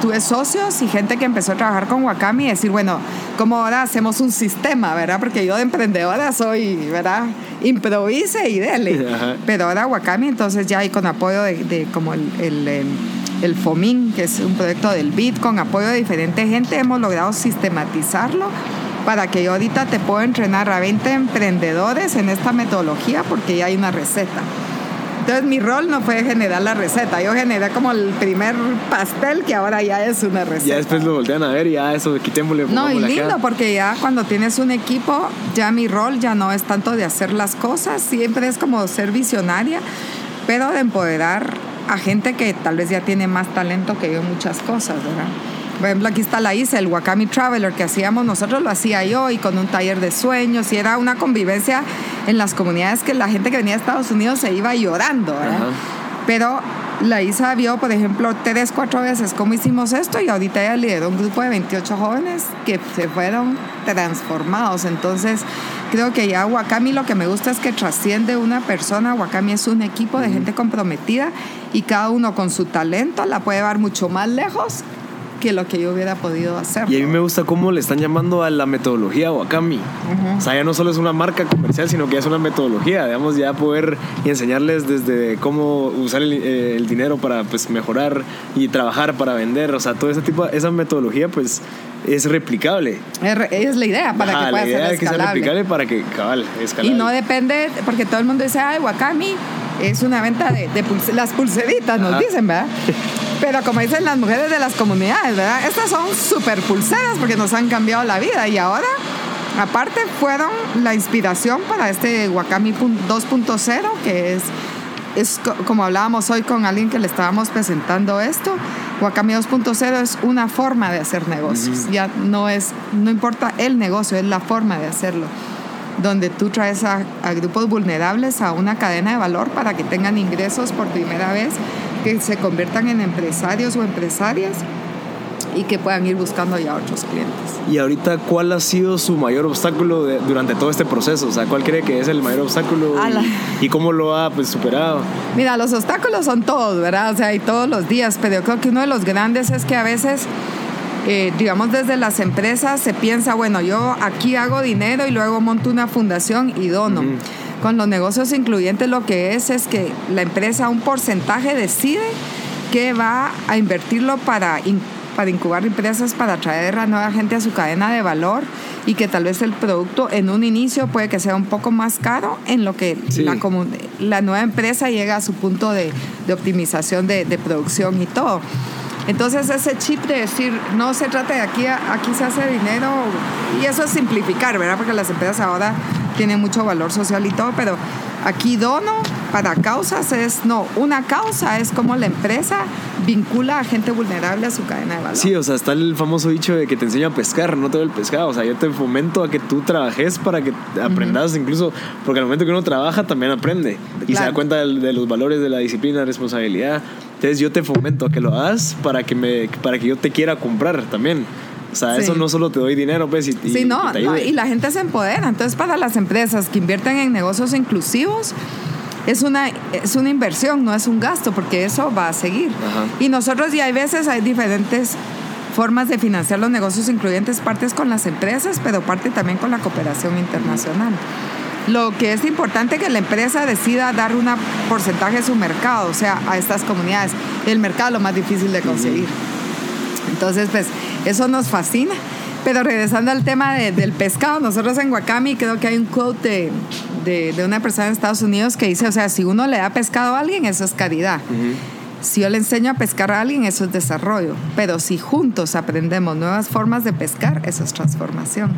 [0.00, 2.98] tuve socios y gente que empezó a trabajar con Wakami y decir, bueno,
[3.36, 5.18] ¿cómo ahora hacemos un sistema, verdad?
[5.20, 7.24] Porque yo de emprendedora soy, ¿verdad?
[7.62, 9.06] Improvise y dele.
[9.46, 12.86] Pero ahora Wakami, entonces ya hay con apoyo de, como el, el,
[13.42, 17.32] el, FOMIN, que es un proyecto del BIT, con apoyo de diferente gente, hemos logrado
[17.32, 18.46] sistematizarlo
[19.04, 23.66] para que yo ahorita te pueda entrenar a 20 emprendedores en esta metodología porque ya
[23.66, 24.42] hay una receta.
[25.28, 28.54] Entonces mi rol no fue generar la receta, yo generé como el primer
[28.88, 30.68] pastel que ahora ya es una receta.
[30.68, 32.64] Ya después lo voltean a ver y ya eso, quitémosle.
[32.64, 36.62] No, y lindo porque ya cuando tienes un equipo, ya mi rol ya no es
[36.62, 39.80] tanto de hacer las cosas, siempre es como ser visionaria,
[40.46, 41.52] pero de empoderar
[41.90, 45.28] a gente que tal vez ya tiene más talento que yo en muchas cosas, ¿verdad?
[45.78, 49.30] Por ejemplo, aquí está la ISA, el Wakami Traveler que hacíamos, nosotros lo hacía yo
[49.30, 51.82] y con un taller de sueños y era una convivencia
[52.26, 55.68] en las comunidades que la gente que venía de Estados Unidos se iba llorando, ¿verdad?
[56.26, 56.60] Pero
[57.00, 61.10] la ISA vio, por ejemplo, tres, cuatro veces cómo hicimos esto y ahorita ella lideró
[61.10, 64.84] un grupo de 28 jóvenes que se fueron transformados.
[64.84, 65.42] Entonces,
[65.92, 69.14] creo que ya Wakami lo que me gusta es que trasciende una persona.
[69.14, 71.30] Wakami es un equipo de gente comprometida
[71.72, 74.82] y cada uno con su talento la puede llevar mucho más lejos
[75.38, 76.90] que lo que yo hubiera podido hacer.
[76.90, 79.80] Y a mí me gusta cómo le están llamando a la metodología Wakami.
[80.36, 83.06] O sea, ya no solo es una marca comercial, sino que ya es una metodología.
[83.06, 88.22] Digamos, ya poder enseñarles desde cómo usar el, eh, el dinero para pues, mejorar
[88.56, 89.74] y trabajar para vender.
[89.74, 91.62] O sea, todo ese tipo, esa metodología, pues
[92.06, 92.98] es replicable.
[93.50, 95.34] Es, la idea para Ajá, que pueda la idea ser es que sea escalable.
[95.40, 96.94] replicable para que cabal, escalable.
[96.94, 99.34] Y no depende, porque todo el mundo dice, ay, Wakami
[99.80, 102.20] es una venta de, de pulse- las pulseritas, nos Ajá.
[102.20, 102.66] dicen, ¿verdad?
[103.40, 105.66] Pero como dicen las mujeres de las comunidades, ¿verdad?
[105.66, 108.86] Estas son súper pulseras porque nos han cambiado la vida y ahora,
[109.60, 110.50] aparte, fueron
[110.82, 114.42] la inspiración para este Wakami pun- 2.0, que es,
[115.16, 118.56] es co- como hablábamos hoy con alguien que le estábamos presentando esto.
[119.00, 121.88] Wakami 2.0 es una forma de hacer negocios.
[121.92, 125.26] Ya no es, no importa el negocio, es la forma de hacerlo
[126.02, 130.16] donde tú traes a, a grupos vulnerables a una cadena de valor para que tengan
[130.18, 131.54] ingresos por primera vez,
[132.04, 134.52] que se conviertan en empresarios o empresarias
[135.56, 137.34] y que puedan ir buscando ya otros clientes.
[137.70, 141.26] Y ahorita, ¿cuál ha sido su mayor obstáculo de- durante todo este proceso?
[141.26, 142.94] O sea, ¿cuál cree que es el mayor obstáculo
[143.60, 145.00] y cómo lo ha pues, superado?
[145.36, 147.12] Mira, los obstáculos son todos, ¿verdad?
[147.12, 149.64] O sea, hay todos los días, pero yo creo que uno de los grandes es
[149.64, 150.26] que a veces,
[151.10, 155.70] eh, digamos, desde las empresas se piensa, bueno, yo aquí hago dinero y luego monto
[155.70, 157.02] una fundación y dono.
[157.62, 162.04] Con los negocios incluyentes lo que es es que la empresa un porcentaje decide
[162.70, 164.80] que va a invertirlo para, in-
[165.16, 168.42] para incubar empresas, para atraer a nueva gente a su cadena de valor
[168.86, 171.98] y que tal vez el producto en un inicio puede que sea un poco más
[171.98, 173.24] caro en lo que Sí.
[173.98, 175.90] la, nueva empresa llega a su punto de,
[176.26, 178.40] de optimización de, de producción y todo.
[179.08, 182.88] Entonces ese chip de decir, no se trata de aquí, aquí se hace dinero,
[183.60, 184.76] y eso es simplificar, ¿verdad?
[184.76, 185.72] Porque las empresas ahora
[186.16, 187.76] tienen mucho valor social y todo, pero
[188.24, 188.92] aquí dono
[189.32, 192.58] para causas es, no, una causa es como la empresa
[193.06, 195.16] vincula a gente vulnerable a su cadena de valor.
[195.16, 197.78] Sí, o sea, está el famoso dicho de que te enseño a pescar, no te
[197.78, 198.28] doy el pescado.
[198.28, 201.72] O sea, yo te fomento a que tú trabajes para que aprendas incluso,
[202.04, 205.08] porque al momento que uno trabaja también aprende y se da cuenta del- de, los
[205.08, 206.82] valores de la disciplina, responsabilidad.
[207.18, 210.12] Entonces yo te fomento a que lo hagas para que, me, para que yo te
[210.12, 211.26] quiera comprar también.
[211.72, 212.02] O sea, Sí.
[212.02, 214.46] eso no solo te doy dinero, pues, y, Sí, no, y te no, y la
[214.46, 215.28] gente se empodera.
[215.28, 218.34] Entonces, para las empresas que invierten en negocios inclusivos,
[219.08, 222.50] es una, es una inversión, no es un gasto, porque eso va a seguir.
[222.50, 222.86] Ajá.
[223.00, 224.94] Y nosotros, y hay veces, hay diferentes
[225.56, 229.58] formas de financiar los negocios incluyentes, partes con las empresas, pero parte también con la
[229.58, 230.92] cooperación internacional.
[231.68, 234.26] Lo que es importante es que la empresa decida dar un
[234.68, 237.12] porcentaje de su mercado, o sea, a estas comunidades.
[237.46, 239.06] El mercado es lo más difícil de conseguir.
[240.10, 240.66] Entonces, pues
[241.04, 241.94] eso nos fascina.
[242.44, 246.28] Pero regresando al tema de- del pescado, nosotros en Wakami creo que hay un quote
[246.28, 246.52] de,
[247.04, 249.70] de- de una persona en Estados Unidos que dice, o sea, si uno le da
[249.70, 251.20] pescado a alguien, eso es caridad.
[252.00, 254.34] Si yo le enseño a pescar a alguien, eso es desarrollo.
[254.54, 258.52] Pero si juntos aprendemos nuevas formas de pescar, eso es transformación.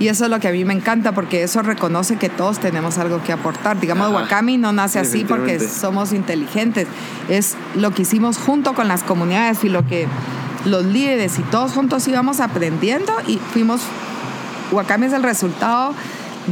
[0.00, 2.96] Y eso es lo que a mí me encanta porque eso reconoce que todos tenemos
[2.96, 3.78] algo que aportar.
[3.78, 4.22] Digamos, Ajá.
[4.22, 6.88] Wakami no nace así porque somos inteligentes.
[7.28, 10.06] Es lo que hicimos junto con las comunidades y lo que
[10.64, 13.82] los líderes y todos juntos íbamos aprendiendo y fuimos...
[14.72, 15.94] Wakami es el resultado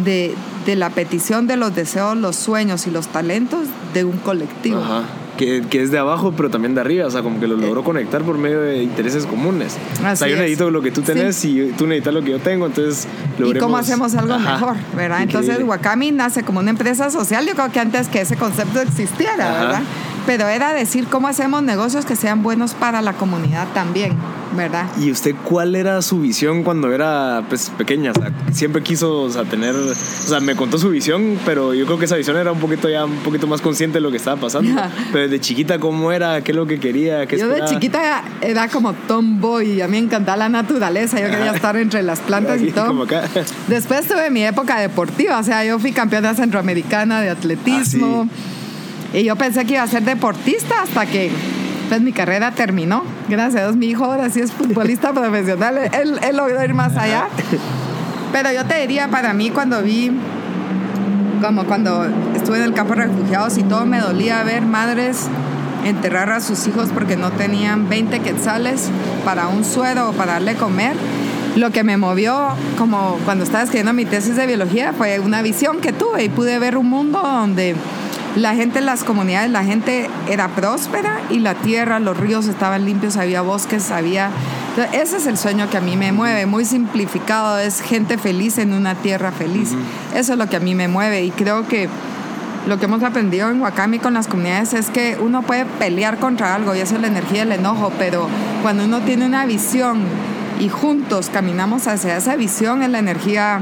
[0.04, 4.80] de, de la petición de los deseos, los sueños y los talentos de un colectivo.
[4.80, 5.02] Ajá.
[5.37, 7.07] Que, que es de abajo, pero también de arriba.
[7.07, 9.77] O sea, como que lo logró conectar por medio de intereses comunes.
[9.94, 10.38] o sea, Así yo es.
[10.38, 12.66] necesito lo que tú tenés y tú necesitas lo que yo tengo.
[12.66, 14.53] Entonces, ¿Y cómo logremos- hacemos algo Ajá.
[14.55, 14.77] mejor?
[14.97, 15.23] ¿verdad?
[15.23, 15.59] Entonces.
[15.64, 17.44] Wakami nace como una empresa social.
[17.47, 19.61] Yo creo que antes que ese concepto existiera, Ajá.
[19.64, 19.83] ¿verdad?
[20.27, 24.12] Pero era decir cómo hacemos negocios que sean buenos para la comunidad también,
[24.56, 24.86] ¿verdad?
[24.98, 28.12] ¿Y usted cuál era su visión cuando era pues, pequeña?
[28.12, 29.74] O sea, siempre quiso o sea, tener...
[29.74, 32.88] O sea, me contó su visión, pero yo creo que esa visión era un poquito
[32.88, 34.80] ya un poquito más consciente de lo que estaba pasando.
[35.12, 36.42] pero desde chiquita, ¿cómo era?
[36.42, 37.26] ¿Qué es lo que quería?
[37.26, 37.80] ¿Qué Yo de esperaba?
[37.80, 41.20] chiquita era como tomboy a mí me encantaba la naturaleza.
[41.20, 42.86] Yo quería estar entre las plantas y todo.
[42.88, 43.24] como acá.
[43.68, 48.28] Después tuve mi época deportiva, o sea, yo fui campeona centroamericana de atletismo.
[49.12, 51.30] Y yo pensé que iba a ser deportista hasta que
[51.88, 53.05] pues mi carrera terminó.
[53.29, 55.79] Gracias a Dios, mi hijo ahora sí es futbolista profesional.
[55.92, 57.29] Él, él logró ir más allá.
[58.33, 60.11] Pero yo te diría, para mí, cuando vi,
[61.40, 65.29] como cuando estuve en el campo de refugiados y todo, me dolía ver madres
[65.85, 68.88] enterrar a sus hijos porque no tenían 20 quetzales
[69.25, 70.97] para un suero o para darle comer.
[71.57, 75.81] Lo que me movió, como cuando estaba escribiendo mi tesis de biología, fue una visión
[75.81, 77.77] que tuve y pude ver un mundo donde
[78.37, 82.85] la gente en las comunidades, la gente era próspera y la tierra, los ríos estaban
[82.85, 84.31] limpios, había bosques, había...
[84.92, 88.73] Ese es el sueño que a mí me mueve, muy simplificado, es gente feliz en
[88.73, 89.70] una tierra feliz.
[90.14, 91.88] Eso es lo que a mí me mueve y creo que
[92.66, 96.55] lo que hemos aprendido en Wakami con las comunidades es que uno puede pelear contra
[96.55, 98.27] algo y eso es la energía del enojo, pero
[98.62, 100.03] cuando uno tiene una visión
[100.59, 103.61] y juntos caminamos hacia esa visión es la energía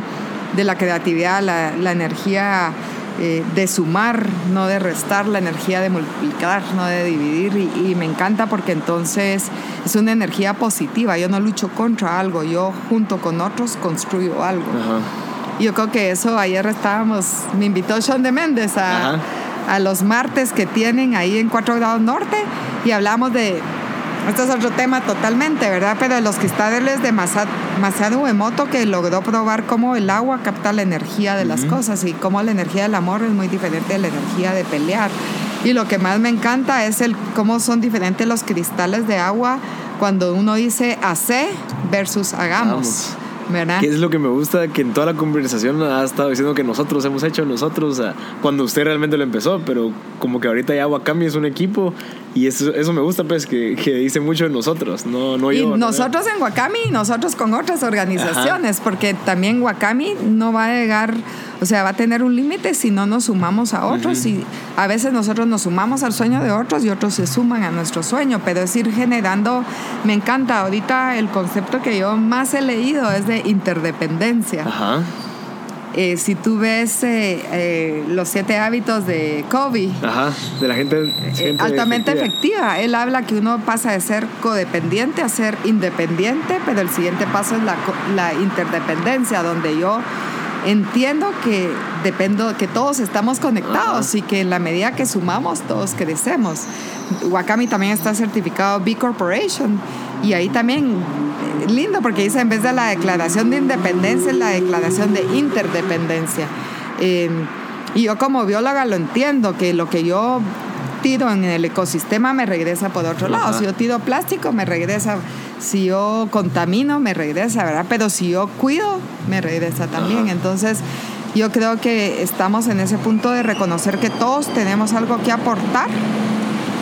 [0.57, 2.73] de la creatividad, la, la energía
[3.20, 7.70] eh, de sumar, no de restar, la energía de multiplicar, no de dividir.
[7.87, 9.44] Y, me encanta porque entonces
[9.85, 11.18] es una energía positiva.
[11.18, 14.64] Yo no lucho contra algo, yo junto con otros construyo algo.
[15.59, 17.27] Y yo creo que eso, ayer estábamos,
[17.59, 19.20] me invitó Sean de Méndez a,
[19.68, 22.37] a los martes que tienen ahí en 4 grados norte
[22.85, 23.61] y hablamos de
[24.29, 25.97] esto es otro tema totalmente, ¿verdad?
[25.99, 31.35] Pero los cristales de Masaru Emoto que logró probar cómo el agua capta la energía
[31.35, 34.53] de las cosas y cómo la energía del amor es muy diferente de la energía
[34.53, 35.11] de pelear.
[35.65, 39.59] Y lo que más me encanta es el cómo son diferentes los cristales de agua
[39.99, 41.49] cuando uno dice hace
[41.91, 43.17] versus hagamos.
[43.48, 43.81] ¿Verdad?
[43.81, 46.64] Que es lo que me gusta, que en toda la conversación ha estado diciendo que
[46.64, 48.00] nosotros hemos hecho nosotros,
[48.40, 51.94] cuando usted realmente lo empezó, pero como que ahorita ya Wakami es un equipo
[52.35, 55.64] y eso, eso me gusta, pues, que, que dice mucho de nosotros, no, no y
[55.66, 61.14] nosotros en Wakami y nosotros con otras organizaciones, porque también Wakami no va a llegar
[61.62, 64.44] o sea, va a tener un límite si no nos sumamos a otros y
[64.77, 68.03] a veces nosotros nos sumamos al sueño de otros y otros se suman a nuestro
[68.03, 69.64] sueño, pero es ir generando,
[70.03, 74.64] me encanta, ahorita el concepto que yo más he leído es de interdependencia.
[74.66, 75.03] Ajá.
[75.94, 81.12] Eh, si tú ves eh, eh, los siete hábitos de Kobe, Ajá, de la gente,
[81.59, 82.81] altamente efectiva.
[82.81, 87.57] Él habla que uno pasa de ser codependiente a ser independiente, pero el siguiente paso
[87.57, 87.77] es la,
[88.16, 90.01] la interdependencia, donde yo
[90.66, 91.70] entiendo que
[92.05, 96.61] dependo, que todos estamos conectados y que en la medida que sumamos todos crecemos.
[97.25, 99.81] Wakami también está certificado B Corporation
[100.22, 100.96] y ahí también
[101.66, 105.22] eh, lindo porque dice en vez de la declaración de independencia es la declaración de
[105.35, 106.46] interdependencia.
[107.01, 107.46] Em,
[107.94, 110.40] y yo como bióloga lo entiendo, que lo que yo
[111.03, 113.59] tiro en el ecosistema me regresa por otro lado.
[113.59, 115.19] Si yo tiro plástico, me regresa
[115.61, 117.87] si yo contamino, me regresa, ¿verdad?
[117.88, 120.29] Pero si yo cuido, me regresa también.
[120.29, 120.79] Entonces,
[121.35, 125.88] yo creo que estamos en ese punto de reconocer que todos tenemos algo que aportar,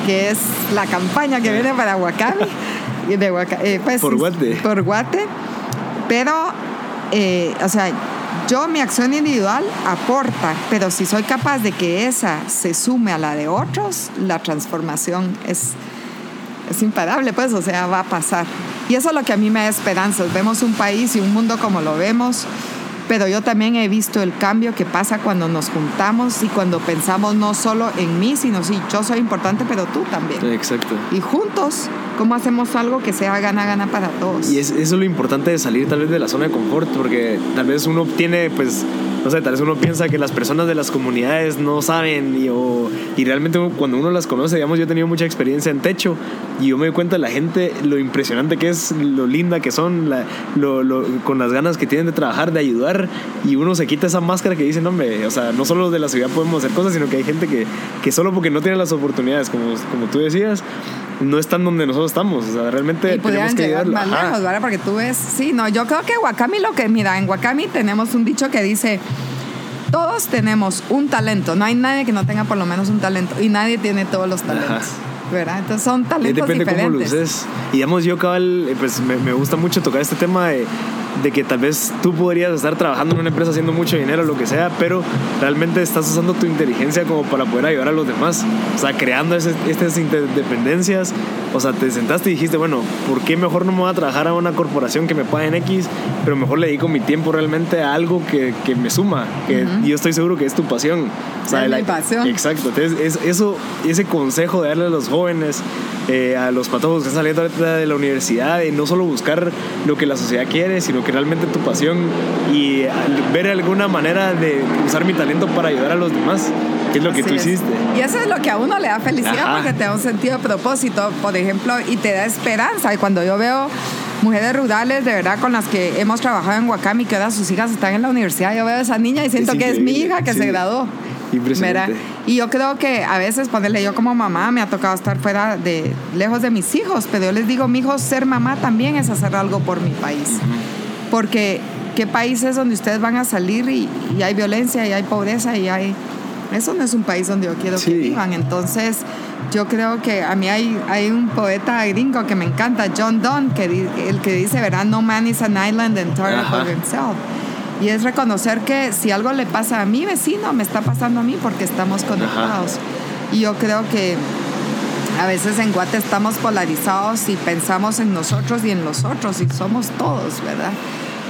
[0.06, 0.38] que es
[0.74, 2.44] la campaña que viene para Wakami.
[3.09, 3.26] De
[3.62, 4.54] eh, pues, por Guate.
[4.62, 5.26] Por Guate.
[6.09, 6.33] Pero,
[7.11, 7.90] eh, o sea,
[8.48, 13.18] yo mi acción individual aporta, pero si soy capaz de que esa se sume a
[13.18, 15.74] la de otros, la transformación es
[16.70, 18.46] es imparable, pues, o sea, va a pasar.
[18.88, 20.24] Y eso es lo que a mí me da esperanza.
[20.32, 22.46] Vemos un país y un mundo como lo vemos,
[23.08, 27.34] pero yo también he visto el cambio que pasa cuando nos juntamos y cuando pensamos
[27.34, 30.44] no solo en mí, sino sí, yo soy importante, pero tú también.
[30.52, 30.94] Exacto.
[31.10, 31.88] Y juntos,
[32.20, 34.52] ¿cómo hacemos algo que sea gana-gana para todos?
[34.52, 36.87] Y es, eso es lo importante de salir tal vez de la zona de confort,
[36.90, 38.85] porque tal vez uno tiene, pues,
[39.24, 42.50] no sé, tal vez uno piensa que las personas de las comunidades no saben y,
[43.18, 46.14] y realmente cuando uno las conoce, digamos, yo he tenido mucha experiencia en techo
[46.61, 49.70] y yo me doy cuenta de la gente, lo impresionante que es, lo linda que
[49.70, 53.09] son, la, lo, lo, con las ganas que tienen de trabajar, de ayudar
[53.46, 55.92] y uno se quita esa máscara que dice, no, hombre, o sea, no solo los
[55.92, 57.64] de la ciudad podemos hacer cosas, sino que hay gente que,
[58.02, 60.62] que solo porque no tiene las oportunidades, como, como tú decías,
[61.20, 62.46] no están donde nosotros estamos.
[62.46, 64.61] O sea, realmente tenemos que llegar más lejos, ¿vale?
[64.61, 68.14] Porque tú ves, sí, no, yo creo que Wakami lo que, mira, en Wakami tenemos
[68.14, 69.00] un dicho que dice,
[69.90, 73.40] todos tenemos un talento, no hay nadie que no tenga por lo menos un talento
[73.40, 74.85] y nadie tiene todos los talentos.
[75.30, 75.58] ¿Verdad?
[75.60, 77.10] Entonces son talentos Depende diferentes.
[77.12, 80.48] Cómo lo Y digamos, yo cabal, eh, pues me, me, gusta mucho tocar este tema
[80.48, 80.66] de
[81.22, 84.36] de que tal vez tú podrías estar trabajando en una empresa haciendo mucho dinero, lo
[84.36, 85.02] que sea, pero
[85.40, 88.44] realmente estás usando tu inteligencia como para poder ayudar a los demás.
[88.74, 91.12] O sea, creando estas interdependencias.
[91.52, 94.28] O sea, te sentaste y dijiste, bueno, ¿por qué mejor no me voy a trabajar
[94.28, 95.86] a una corporación que me pague en X,
[96.24, 99.26] pero mejor le dedico mi tiempo realmente a algo que, que me suma?
[99.46, 101.06] Que yo estoy seguro que es tu pasión.
[101.44, 102.26] O sea, es la, pasión.
[102.28, 102.68] Exacto.
[102.68, 105.62] Entonces, es, eso, ese consejo de darle a los jóvenes,
[106.08, 109.50] eh, a los patojos que están saliendo de la universidad, de no solo buscar
[109.86, 111.98] lo que la sociedad quiere, sino que realmente tu pasión
[112.52, 112.84] y
[113.32, 116.50] ver alguna manera de usar mi talento para ayudar a los demás,
[116.92, 117.66] que es lo que tú hiciste.
[117.96, 120.38] Y eso es lo que a uno le da felicidad porque te da un sentido
[120.38, 122.93] de propósito, por ejemplo, y te da esperanza.
[122.95, 123.68] Y cuando yo veo
[124.22, 127.70] mujeres rurales de verdad con las que hemos trabajado en Wakami, que ahora sus hijas
[127.70, 130.22] están en la universidad, yo veo a esa niña y siento que es mi hija
[130.22, 130.86] que se graduó.
[131.32, 131.97] Impresionante.
[132.26, 135.57] Y yo creo que a veces, ponerle yo como mamá, me ha tocado estar fuera
[135.57, 139.11] de, lejos de mis hijos, pero yo les digo, mi hijo, ser mamá también es
[139.11, 140.38] hacer algo por mi país.
[141.11, 141.61] Porque,
[141.95, 145.57] ¿qué país es donde ustedes van a salir y, y hay violencia y hay pobreza
[145.57, 145.95] y hay...
[146.53, 147.92] Eso no es un país donde yo quiero Sí.
[147.92, 148.32] que vivan.
[148.32, 148.98] Entonces,
[149.53, 153.53] yo creo que a mí hay, hay un poeta gringo que me encanta, John Donne,
[153.55, 154.84] que di- el que dice, ¿verdad?
[154.84, 157.14] No man is an island entirely for himself.
[157.80, 161.22] Y es reconocer que si algo le pasa a mi vecino, me está pasando a
[161.22, 162.78] mí porque estamos conectados.
[163.32, 164.16] Y yo creo que
[165.22, 169.48] a veces en Guate estamos polarizados y pensamos en nosotros y en los otros y
[169.48, 170.72] somos todos, ¿verdad?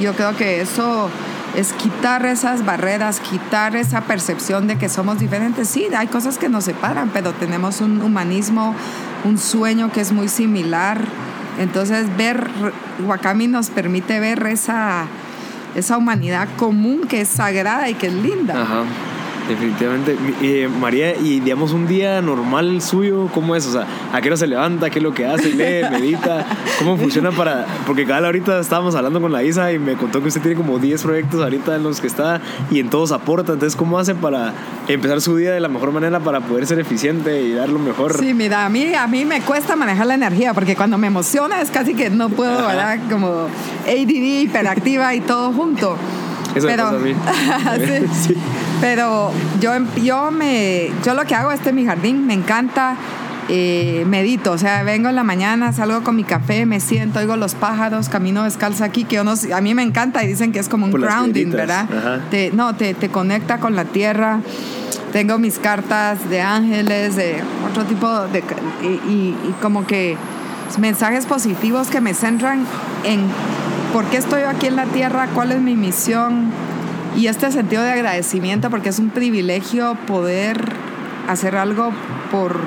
[0.01, 1.09] Yo creo que eso
[1.57, 5.69] es quitar esas barreras, quitar esa percepción de que somos diferentes.
[5.69, 8.75] Sí, hay cosas que nos separan, pero tenemos un humanismo,
[9.25, 11.01] un sueño que es muy similar.
[11.59, 12.49] Entonces, ver,
[13.05, 15.07] Wakami nos permite ver esa,
[15.75, 18.63] esa humanidad común que es sagrada y que es linda.
[18.63, 18.85] Ajá,
[19.51, 20.17] definitivamente.
[20.43, 23.67] Eh, María, y digamos un día normal suyo, ¿cómo es?
[23.67, 24.91] O sea, ¿a qué hora se levanta?
[24.91, 25.51] ¿Qué es lo que hace?
[25.51, 25.89] ¿Lee?
[25.91, 26.47] ¿Medita?
[26.79, 27.67] ¿Cómo funciona para...?
[27.87, 30.79] Porque cada ahorita estábamos hablando con la Isa y me contó que usted tiene como
[30.79, 32.41] 10 proyectos ahorita en los que está
[32.71, 33.53] y en todos aporta.
[33.53, 34.55] Entonces, ¿cómo hace para
[34.89, 38.17] empezar su día de la mejor manera para poder ser eficiente y dar lo mejor?
[38.19, 41.61] Sí, mira, a mí, a mí me cuesta manejar la energía porque cuando me emociona
[41.61, 42.67] es casi que no puedo.
[42.67, 42.99] ¿verdad?
[43.11, 43.49] Como
[43.87, 45.97] ADD, hiperactiva y todo junto.
[46.55, 47.15] Eso me pasa a mí.
[48.27, 48.35] sí.
[48.35, 48.37] Sí.
[48.81, 49.73] Pero yo,
[50.03, 52.97] yo, me, yo lo que hago este en mi jardín, me encanta,
[53.49, 57.37] eh, medito, o sea, vengo en la mañana, salgo con mi café, me siento, oigo
[57.37, 60.61] los pájaros, camino descalza aquí, que yo no a mí me encanta y dicen que
[60.61, 61.87] es como un Por grounding, ¿verdad?
[62.31, 64.41] Te, no, te, te conecta con la tierra.
[65.13, 68.45] Tengo mis cartas de ángeles, de otro tipo de...
[68.83, 70.17] Y, y- y como que
[70.79, 72.65] mensajes positivos que me centran
[73.03, 73.23] en
[73.93, 76.53] por qué estoy aquí en la tierra, cuál es mi misión
[77.17, 80.73] y este sentido de agradecimiento porque es un privilegio poder
[81.29, 81.93] hacer algo
[82.31, 82.59] por,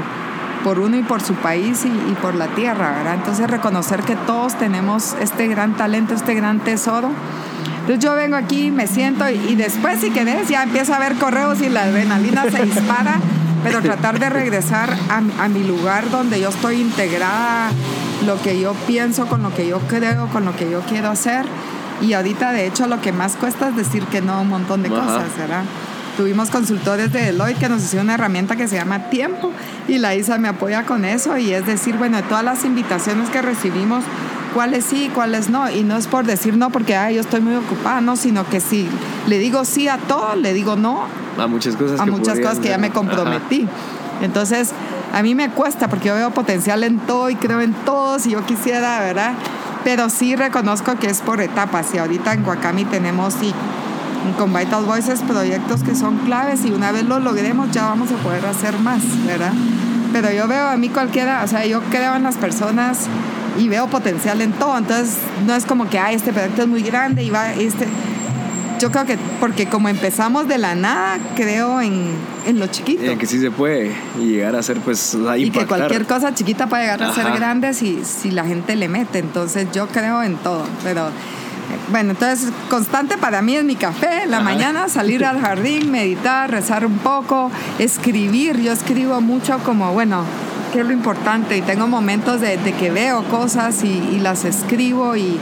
[0.64, 3.16] por uno y por su país y, por la tierra, ¿verdad?
[3.16, 7.10] Entonces reconocer que todos tenemos este gran talento, este gran tesoro.
[7.82, 11.62] Entonces yo vengo aquí, me siento y, después si querés ya empiezo a ver correos
[11.62, 13.20] y la adrenalina se dispara,
[13.64, 17.72] pero tratar de regresar a, a mi lugar donde yo estoy integrada,
[18.26, 21.46] lo que yo pienso, con lo que yo creo, con lo que yo quiero hacer.
[22.02, 24.84] Y ahorita de hecho lo que más cuesta es decir que no a un montón
[24.84, 25.02] de Ajá.
[25.02, 25.64] cosas, ¿verdad?
[26.18, 29.52] Tuvimos consultores de Deloitte que nos hicieron una herramienta que se llama tiempo
[29.88, 33.30] y la ISA me apoya con eso y es decir, bueno, de todas las invitaciones
[33.30, 34.04] que recibimos,
[34.54, 35.72] cuáles sí y cuáles no.
[35.72, 38.60] Y no es por decir no porque ay, yo estoy muy ocupada, no, sino que
[38.60, 38.88] si
[39.28, 41.06] le digo sí a todo, le digo no
[41.38, 42.94] A muchas cosas a que muchas podrían cosas que ya me Ajá.
[42.94, 43.68] comprometí.
[44.22, 44.72] Entonces,
[45.14, 48.32] a mí me cuesta porque yo veo potencial en todo y creo en todos y
[48.32, 49.34] yo quisiera, ¿verdad?
[49.84, 53.54] Pero sí reconozco que es por etapas y ahorita en Guacami tenemos sí,
[54.38, 58.16] con Vital Voices proyectos que son claves y una vez lo logremos ya vamos a
[58.24, 59.54] poder hacer más, ¿verdad?
[60.14, 63.08] Pero yo veo a mí cualquiera, o sea, yo creo en las personas
[63.58, 66.82] y veo potencial en todo, entonces no es como que, ay, este proyecto es muy
[66.82, 67.88] grande y va, este...
[68.84, 72.12] Yo creo que porque como empezamos de la nada, creo en,
[72.46, 73.02] en lo chiquito.
[73.02, 76.36] Eh, que sí se puede y llegar a ser, pues, a y que cualquier cosa
[76.36, 79.20] chiquita puede llegar a ser grande si, si la gente le mete.
[79.20, 80.66] Entonces yo creo en todo.
[80.84, 81.12] Pero
[81.92, 84.44] bueno, entonces constante para mí es mi café en la Ajá.
[84.44, 88.60] mañana, salir al jardín, meditar, rezar un poco, escribir.
[88.60, 90.26] Yo escribo mucho como, bueno,
[90.74, 91.56] ¿qué es lo importante?
[91.56, 95.40] Y tengo momentos de, de que veo cosas y, y las escribo y,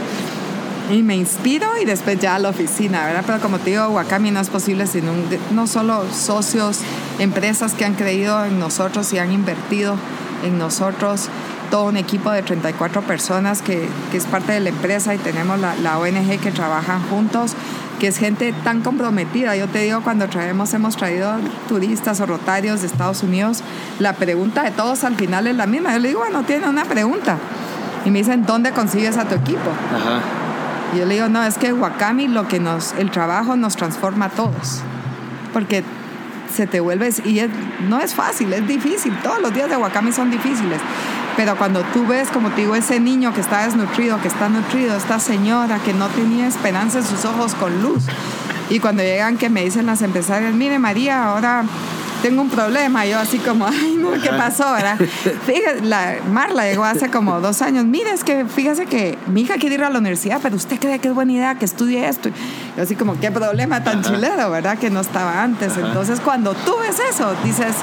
[0.90, 3.24] y me inspiro y después ya a la oficina, ¿verdad?
[3.26, 6.80] Pero como te digo, Wakami no es posible sin un, no solo socios,
[7.20, 9.96] empresas que han creído en nosotros y han invertido
[10.44, 11.30] en nosotros,
[11.70, 15.60] todo un equipo de 34 personas que, que es parte de la empresa y tenemos
[15.60, 17.54] la, la ONG que trabajan juntos,
[18.00, 19.56] que es gente tan comprometida.
[19.56, 21.32] Yo te digo, cuando traemos, hemos traído
[21.70, 23.62] turistas o rotarios de Estados Unidos,
[24.00, 25.94] la pregunta de todos al final es la misma.
[25.94, 27.38] Yo le digo, bueno, tiene una pregunta.
[28.04, 29.70] Y me dicen, ¿dónde consigues a tu equipo?
[29.96, 30.41] Ajá.
[30.96, 34.30] Yo le digo, no, es que Wakami lo que nos, el trabajo nos transforma a
[34.30, 34.82] todos.
[35.54, 35.84] Porque
[36.54, 37.42] se te vuelves, y
[37.88, 39.18] no es fácil, es difícil.
[39.24, 40.80] Todos los días de Wakami son difíciles.
[41.38, 44.98] Pero cuando tú ves, como te digo, ese niño que está desnutrido, que está nutrido,
[44.98, 48.04] esta señora que no tenía esperanza en sus ojos con luz.
[48.70, 51.64] Y cuando llegan que me dicen las empresarias, mire María, ahora
[52.22, 53.06] tengo un problema.
[53.06, 54.72] Yo así como, ay, no, ¿qué pasó?
[54.74, 54.98] ¿verdad?
[54.98, 57.86] Fíjese, la, Marla llegó hace como dos años.
[57.86, 61.00] Mire, es que fíjese que mi hija quiere ir a la universidad, pero usted cree
[61.00, 62.30] que es buena idea que estudie esto.
[62.78, 64.78] Yo así como, qué problema tan chilero, ¿verdad?
[64.78, 65.78] Que no estaba antes.
[65.78, 67.76] Entonces, cuando tú ves eso, dices,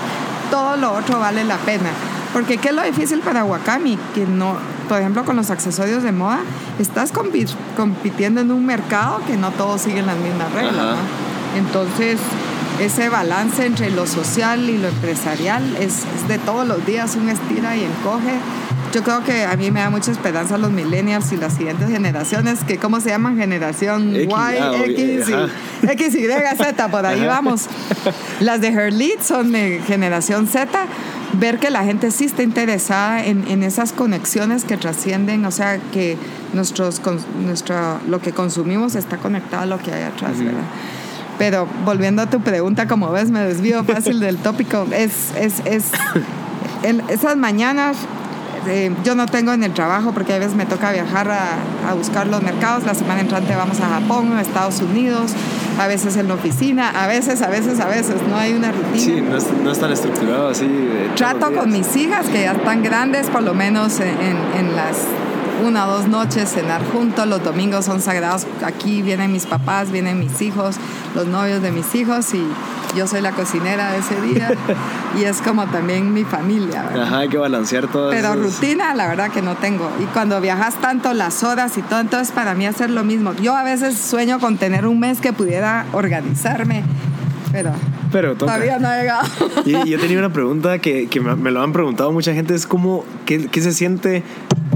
[0.51, 1.91] todo lo otro vale la pena.
[2.32, 3.99] Porque ¿qué es lo difícil para Wakami?
[4.14, 4.55] Que no,
[4.89, 6.41] por ejemplo, con los accesorios de moda,
[6.78, 10.74] estás compi- compitiendo en un mercado que no todos siguen las mismas reglas.
[10.76, 10.93] Ajá.
[10.93, 11.59] ¿no?
[11.59, 12.18] Entonces,
[12.81, 17.29] ese balance entre lo social y lo empresarial es, es de todos los días un
[17.29, 18.35] estira y encoge
[18.93, 22.64] yo creo que a mí me da mucha esperanza los millennials y las siguientes generaciones,
[22.64, 23.37] que ¿cómo se llaman?
[23.37, 26.26] Generación X, Y, ah, X, y, X, Y,
[26.57, 27.66] Z, por ahí vamos.
[28.41, 30.87] Las de Herlit son de generación Z.
[31.35, 35.79] Ver que la gente sí está interesada en, en esas conexiones que trascienden, o sea,
[35.93, 36.16] que
[36.55, 37.03] nuestros,
[37.45, 40.64] nuestra, lo que consumimos está conectado a lo que hay atrás, ¿verdad?
[41.39, 44.86] Pero volviendo a tu pregunta, como ves, me desvío fácil del tópico.
[44.93, 45.93] Es, es, es
[46.82, 47.97] en esas mañanas
[48.66, 51.57] eh, yo no tengo en el trabajo porque a veces me toca viajar a,
[51.89, 52.84] a, buscar los mercados.
[52.84, 55.32] La semana entrante vamos a Japón, a Estados Unidos,
[55.78, 58.16] a veces en la oficina, a veces, a veces, a veces.
[58.28, 58.99] No hay una rutina.
[58.99, 60.68] Sí, no es, no es tan estructurado así.
[61.16, 64.09] Trato con mis hijas que ya están grandes, por lo menos en,
[64.57, 64.97] en las
[65.65, 67.27] una o dos noches, cenar juntos.
[67.27, 68.47] Los domingos son sagrados.
[68.65, 70.77] Aquí vienen mis papás, vienen mis hijos,
[71.15, 72.43] los novios de mis hijos y
[72.97, 74.51] yo soy la cocinera de ese día
[75.19, 76.85] y es como también mi familia.
[76.85, 77.03] ¿verdad?
[77.03, 79.91] Ajá, hay que balancear todo Pero esos- rutina, la verdad que no tengo.
[80.01, 83.35] Y cuando viajas tanto, las horas y todo, entonces para mí hacer lo mismo.
[83.35, 86.83] Yo a veces sueño con tener un mes que pudiera organizarme,
[87.53, 87.73] pero
[88.11, 88.53] Pero toca.
[88.53, 89.27] todavía no he llegado.
[89.67, 92.55] Y, y yo tenía una pregunta que, que me, me lo han preguntado mucha gente,
[92.55, 94.23] es como, ¿qué, qué se siente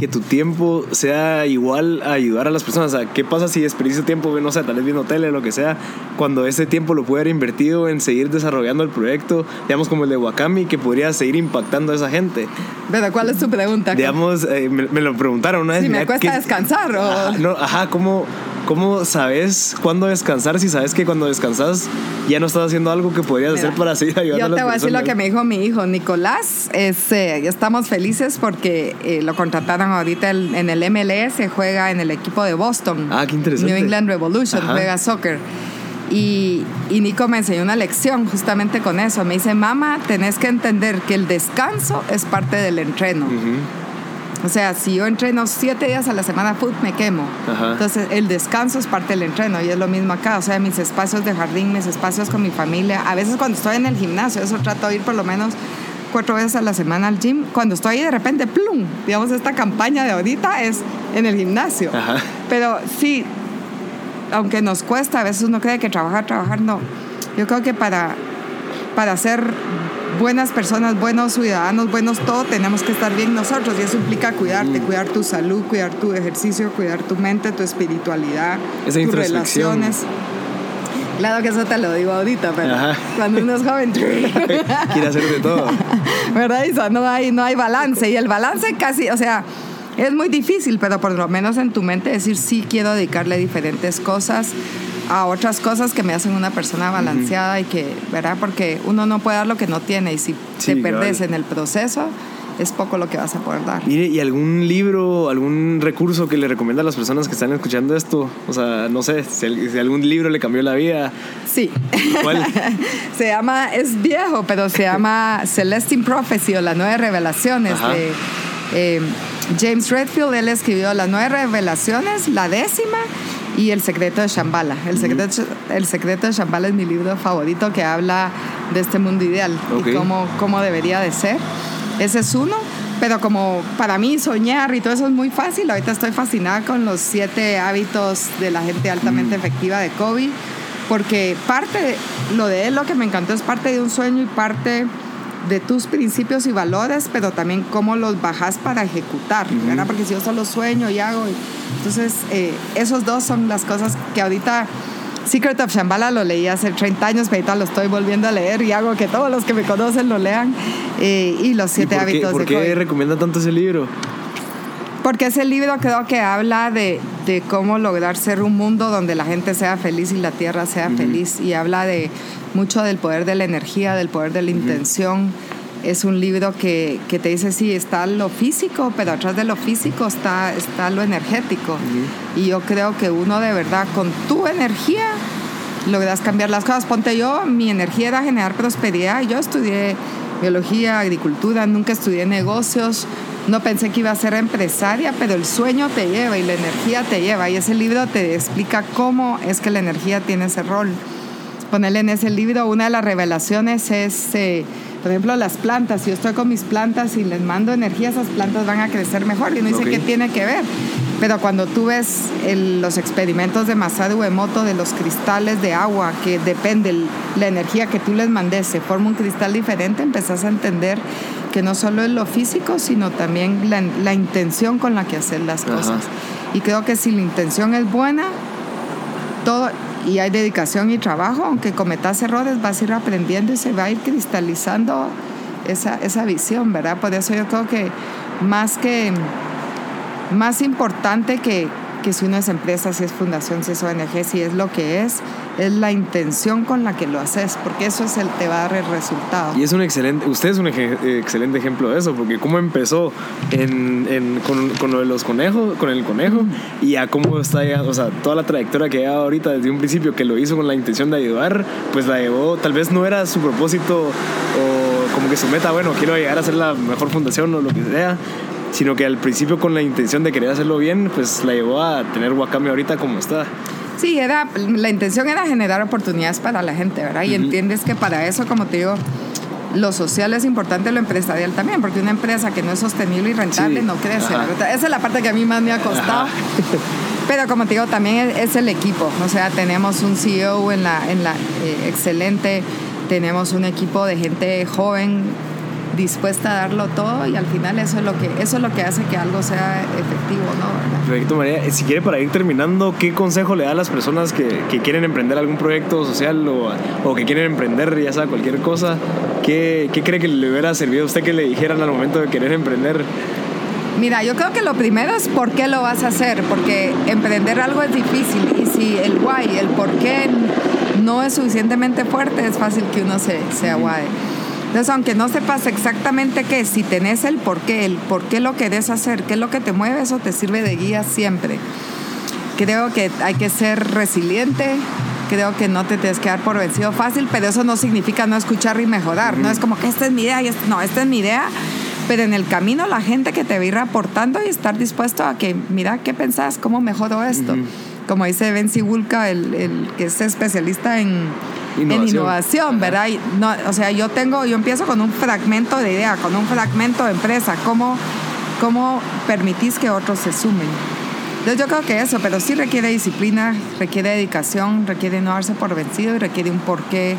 [0.03, 2.92] que tu tiempo sea igual a ayudar a las personas?
[2.92, 5.53] O sea, ¿qué pasa si desperdicio tiempo, no sé, tal vez viendo tele, lo que
[5.53, 5.76] sea,
[6.16, 10.11] cuando ese tiempo lo puede haber invertido en seguir desarrollando el proyecto, digamos como el
[10.11, 12.48] de Wakami, que podría seguir impactando a esa gente?
[12.90, 13.94] Pero ¿cuál es tu pregunta?
[13.94, 15.84] Digamos, eh, me, me lo preguntaron una vez.
[15.84, 17.00] si me cuesta ¿qué- descansar o...
[17.00, 18.26] Ajá, no, ajá, ¿cómo,
[18.66, 21.88] ¿cómo sabes cuándo descansar si sabes que cuando descansas
[22.28, 24.56] ya no estás haciendo algo que podrías Mira, hacer para seguir ayudando Yo a las
[24.58, 26.70] te voy a decir lo que me dijo mi hijo Nicolás.
[26.72, 32.00] Es, eh, estamos felices porque eh, lo contrataron ahorita el- en el MLS, juega en
[32.00, 33.08] el equipo de Boston.
[33.10, 33.72] Ah, qué interesante.
[33.72, 34.72] New England Revolution, Ajá.
[34.72, 35.38] juega soccer.
[36.10, 39.24] Y, y Nico me enseñó una lección justamente con eso.
[39.24, 43.26] Me dice, mamá, tenés que entender que el descanso es parte del entreno.
[43.26, 43.34] Ujú.
[44.45, 47.24] O sea, si yo entreno siete días a la semana, foot, me quemo.
[47.51, 47.72] Ajá.
[47.72, 50.38] Entonces, el descanso es parte del entreno y es lo mismo acá.
[50.38, 53.03] O sea, mis espacios de jardín, mis espacios con mi familia.
[53.07, 55.55] A veces cuando estoy en el gimnasio, eso trato de ir por lo menos
[56.12, 57.45] cuatro veces a la semana al gym.
[57.53, 60.80] Cuando estoy ahí de repente, plum, digamos, esta campaña de ahorita es
[61.14, 61.90] en el gimnasio.
[61.95, 62.16] Ajá.
[62.49, 63.24] Pero sí,
[64.32, 66.80] aunque nos cuesta, a veces uno cree que trabajar, trabajar, no.
[67.36, 68.14] Yo creo que para,
[68.97, 69.43] para ser
[70.22, 74.78] buenas personas, buenos ciudadanos, buenos todo, tenemos que estar bien nosotros y eso implica cuidarte,
[74.80, 74.84] Mm.
[74.84, 79.98] cuidar tu salud, cuidar tu ejercicio, cuidar tu mente, tu espiritualidad, Esa tus relaciones.
[81.18, 82.96] Claro que eso te lo digo ahorita, pero Ajá.
[83.16, 83.90] cuando uno es joven,
[84.92, 85.66] Quiere hacer de todo.
[86.34, 86.88] ¿verdad, Isa?
[86.88, 88.08] No hay, no hay balance.
[88.08, 89.42] Y el balance casi, o sea,
[89.96, 93.98] es muy difícil, pero por lo menos en tu mente decir sí quiero dedicarle diferentes
[94.00, 94.48] cosas
[95.11, 98.36] a otras cosas que me hacen una persona balanceada y que, ¿verdad?
[98.38, 101.28] Porque uno no puede dar lo que no tiene y si Sí, te perdes cabal.
[101.30, 102.07] en el proceso,
[102.59, 103.86] es poco lo que vas a poder dar.
[103.86, 107.96] Mire, ¿y algún libro, algún recurso que le recomienda a las personas que están escuchando
[107.96, 108.28] esto?
[108.46, 111.11] O sea, no sé, si, si algún libro le cambió la vida.
[111.50, 111.70] Sí.
[112.22, 112.44] ¿Cuál?
[113.16, 117.94] se llama, es viejo, pero se llama Celestine Prophecy o las nueve revelaciones Ajá.
[117.94, 118.12] de
[118.74, 119.00] eh,
[119.61, 120.34] James Redfield.
[120.34, 122.98] Él escribió las nueve revelaciones, la décima
[123.57, 124.76] y el secreto de Shambhala.
[124.88, 128.30] El secreto, el secreto de Shambhala es mi libro favorito que habla
[128.72, 129.86] de este mundo ideal Ok.
[129.88, 131.36] y cómo, cómo debería de ser.
[131.98, 132.57] Ese es uno.
[133.00, 136.84] Pero como para mí soñar y todo eso es muy fácil, ahorita estoy fascinada con
[136.84, 140.30] los siete hábitos de la gente altamente efectiva de Kobe
[140.88, 141.96] porque parte, de-
[142.36, 144.86] lo de él, lo que me encantó es parte de un sueño y parte
[145.49, 149.86] de tus principios y valores, pero también cómo los bajas para ejecutar, ¿verdad?
[149.86, 151.24] Porque si yo solo sueño y hago,
[151.78, 154.66] entonces eh, esos dos son las cosas que ahorita
[155.26, 158.62] Secret of Shambhala lo leí hace 30 años, pero ahorita lo estoy volviendo a leer
[158.62, 160.55] y hago que todos los que me conocen lo lean.
[161.01, 163.86] eh, y los ¿Y siete por qué, hábitos por de qué recomienda tanto ese libro?
[165.03, 169.24] Porque ese libro creo que habla de, de cómo lograr ser un mundo donde la
[169.24, 171.40] gente sea feliz y la tierra sea feliz.
[171.40, 172.09] Y habla de
[172.55, 175.32] mucho del poder de la energía, del poder de la intención.
[175.82, 179.57] Es un libro que, que te dice, sí, está lo físico, pero atrás de lo
[179.57, 181.76] físico está, está lo energético.
[182.36, 185.09] Y yo creo que uno de verdad, con tu energía,
[185.90, 186.86] logras cambiar las cosas.
[186.86, 189.22] Ponte yo, mi energía era generar prosperidad.
[189.22, 189.96] Yo estudié
[190.40, 193.09] biología, agricultura, nunca estudié negocios.
[193.49, 197.03] No pensé que iba a ser empresaria, pero el sueño te lleva y la energía
[197.03, 197.51] te lleva.
[197.51, 200.90] Y ese libro te explica cómo es que la energía tiene ese rol.
[201.70, 204.64] Ponerle en ese libro, una de las revelaciones es, eh,
[205.03, 206.03] por ejemplo, las plantas.
[206.03, 209.26] Si yo estoy con mis plantas y les mando energía, esas plantas van a crecer
[209.26, 209.57] mejor.
[209.57, 209.88] Y uno dice, Ok.
[209.88, 210.64] ¿qué tiene que ver?
[211.18, 216.38] Pero cuando tú ves los experimentos de Masaru Emoto de los cristales de agua, que
[216.38, 216.95] depende
[217.36, 220.99] la energía que tú les mandes, se forma un cristal diferente, empezás a entender
[221.53, 225.64] que no solo es lo físico, sino también la, intención con la que hacer las
[225.64, 226.03] cosas.
[226.55, 228.24] Y creo que si la intención es buena,
[229.44, 229.70] todo,
[230.07, 233.84] y hay dedicación y trabajo, aunque cometas errores, vas a ir aprendiendo y se va
[233.84, 235.09] a ir cristalizando
[235.68, 236.98] esa, esa visión, ¿verdad?
[236.98, 237.90] Por eso yo creo que
[238.40, 239.12] más que
[240.32, 241.68] más importante que,
[242.03, 245.03] que si uno es empresa, si es fundación, si es ONG, si es lo que
[245.03, 245.20] es,
[245.59, 248.68] es la intención con la que lo haces, porque eso es el te va a
[248.68, 249.59] dar el resultado.
[249.59, 253.12] Y es un excelente, usted es un excelente ejemplo de eso, porque cómo empezó
[253.50, 256.44] en, en, con, con, lo de los conejos, con el conejo,
[256.80, 259.78] y a cómo está ya, o sea, toda la trayectoria que lleva ahorita desde un
[259.78, 263.05] principio que lo hizo con la intención de ayudar, pues la llevó, tal vez no
[263.07, 267.11] era su propósito o como que su meta, bueno, quiero llegar a ser la mejor
[267.11, 268.16] fundación o lo que sea,
[268.72, 272.03] sino que al principio con la intención de querer hacerlo bien, pues la llevó a
[272.12, 273.46] tener Wakame ahorita como está.
[273.99, 277.22] Sí, era, la intención era generar oportunidades para la gente, ¿verdad?
[277.22, 278.95] Y entiendes que para eso, como te digo,
[279.74, 283.32] lo social es importante, lo empresarial también, porque una empresa que no es sostenible y
[283.32, 284.34] rentable no crece.
[284.34, 286.26] Esa es la parte que a mí más me ha costado.
[287.28, 289.11] Pero como te digo, también es el equipo.
[289.24, 292.62] O sea, tenemos un CEO en la, en la eh, excelente,
[293.09, 295.22] tenemos un equipo de gente joven
[295.97, 298.82] dispuesta a darlo todo y al final eso es lo que eso es lo que
[298.82, 301.07] hace que algo sea efectivo, ¿no?
[301.07, 301.70] Perfecto, María.
[301.70, 305.05] Si quiere para ir terminando, ¿qué consejo le da a las personas que, que quieren
[305.05, 306.72] emprender algún proyecto social o,
[307.05, 308.97] o, que quieren emprender ya sea cualquier cosa?
[309.43, 312.28] ¿Qué, ¿Qué cree que le hubiera servido a usted que le dijeran al momento de
[312.28, 313.05] querer emprender?
[313.99, 317.61] Mira, yo creo que lo primero es por qué lo vas a hacer, porque emprender
[317.61, 320.28] algo es difícil y si el why, el por qué
[321.03, 324.05] no es suficientemente fuerte, es fácil que uno se, se aguade.
[324.72, 328.56] Entonces, aunque no sepas exactamente qué, si tenés el por qué, el por qué lo
[328.56, 331.58] querés hacer, qué es lo que te mueve, eso te sirve de guía siempre.
[332.56, 334.76] Creo que hay que ser resiliente,
[335.28, 338.34] creo que no te tienes que dar por vencido fácil, pero eso no significa no
[338.34, 339.36] escuchar y mejorar.
[339.36, 341.50] No es como que esta es mi idea y no, esta es mi idea.
[342.08, 345.22] Pero en el camino la gente que te va a ir aportando y estar dispuesto
[345.22, 346.56] a que, mira, ¿qué pensás?
[346.56, 347.56] ¿Cómo mejoro esto?
[348.08, 351.26] Como dice Benzi Wulka, el, el que es especialista en
[351.78, 353.08] en innovación, ¿verdad?
[353.38, 357.04] no, o sea, yo tengo, yo empiezo con un fragmento de idea, con un fragmento
[357.04, 357.96] de empresa, ¿cómo,
[358.60, 360.68] cómo permitís que otros se sumen?
[361.40, 365.74] Entonces yo creo que eso, pero sí requiere disciplina, requiere dedicación, requiere no darse por
[365.74, 367.16] vencido y requiere un porqué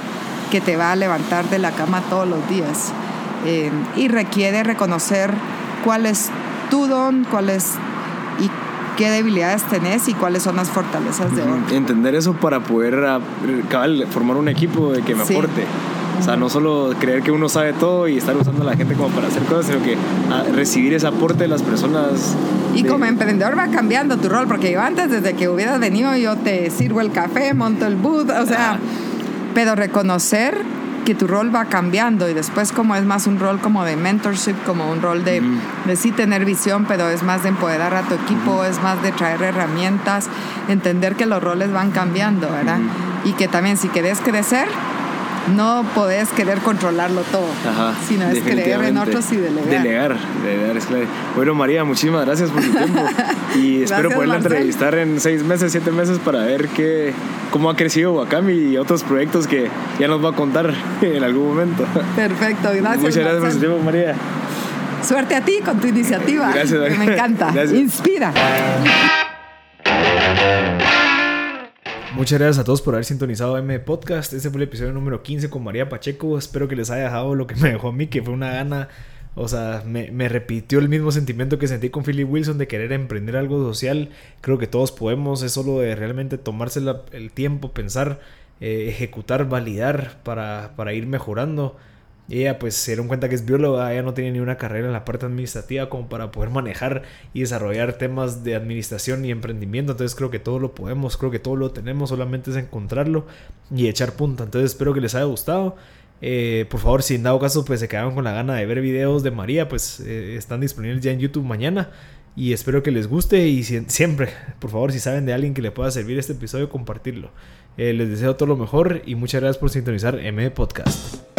[0.49, 2.93] que te va a levantar de la cama todos los días.
[3.45, 5.33] Eh, y requiere reconocer
[5.83, 6.29] cuál es
[6.69, 7.71] tu don, cuál es
[8.39, 8.49] y
[8.97, 11.75] qué debilidades tenés y cuáles son las fortalezas de otro.
[11.75, 13.19] Entender eso para poder ah,
[14.09, 15.65] formar un equipo de que me aporte.
[16.19, 18.93] O sea, no solo creer que uno sabe todo y estar usando a la gente
[18.93, 19.97] como para hacer cosas, sino que
[20.31, 22.35] ah, recibir ese aporte de las personas.
[22.75, 26.37] Y como emprendedor va cambiando tu rol, porque yo antes, desde que hubieras venido, yo
[26.37, 28.79] te sirvo el café, monto el booth, o sea,
[29.53, 30.57] pero reconocer
[31.03, 34.55] que tu rol va cambiando y después como es más un rol como de mentorship,
[34.65, 35.41] como un rol de,
[35.85, 39.11] de sí tener visión, pero es más de empoderar a tu equipo, es más de
[39.11, 40.29] traer herramientas,
[40.67, 42.79] entender que los roles van cambiando, ¿verdad?
[43.25, 44.67] Y que también si querés crecer,
[45.47, 47.47] no podés querer controlarlo todo,
[48.07, 49.83] sino es creer en otros y delegar.
[49.83, 51.07] Delegar, delegar es clave.
[51.35, 53.01] Bueno, María, muchísimas gracias por tu tiempo
[53.55, 57.13] y espero poderla entrevistar en seis meses, siete meses para ver qué,
[57.51, 59.69] cómo ha crecido Wakami y otros proyectos que
[59.99, 61.85] ya nos va a contar en algún momento.
[62.15, 63.01] Perfecto, gracias.
[63.01, 64.15] Muchas gracias por su tiempo, María.
[65.03, 66.51] Suerte a ti con tu iniciativa.
[66.53, 67.53] Gracias, Me encanta.
[67.73, 68.33] Inspira.
[72.15, 74.33] Muchas gracias a todos por haber sintonizado M Podcast.
[74.33, 76.37] Este fue el episodio número 15 con María Pacheco.
[76.37, 78.87] Espero que les haya dejado lo que me dejó a mí, que fue una gana.
[79.33, 83.35] O sea, me, repitió el mismo sentimiento que sentí con Philip Wilson de querer emprender
[83.35, 84.09] algo social.
[84.41, 85.41] Creo que todos podemos.
[85.41, 86.81] Es solo de realmente tomarse
[87.13, 88.19] el tiempo, pensar,
[88.61, 91.77] eh, ejecutar, validar para, para ir mejorando
[92.29, 94.93] ella pues se dieron cuenta que es bióloga, ella no tenía ni una carrera en
[94.93, 97.03] la parte administrativa como para poder manejar
[97.33, 99.91] y desarrollar temas de administración y emprendimiento.
[99.91, 103.25] Entonces creo que todo lo podemos, creo que todo lo tenemos, solamente es encontrarlo
[103.75, 104.43] y echar punta.
[104.45, 105.75] Entonces espero que les haya gustado.
[106.21, 108.79] Eh, por favor, si en dado caso pues se quedaron con la gana de ver
[108.79, 111.91] videos de María, pues eh, están disponibles ya en YouTube mañana.
[112.35, 115.69] Y espero que les guste y siempre, por favor, si saben de alguien que le
[115.69, 117.29] pueda servir este episodio, compartirlo.
[117.77, 121.32] Eh, les deseo todo lo mejor y muchas gracias por sintonizar M Podcast.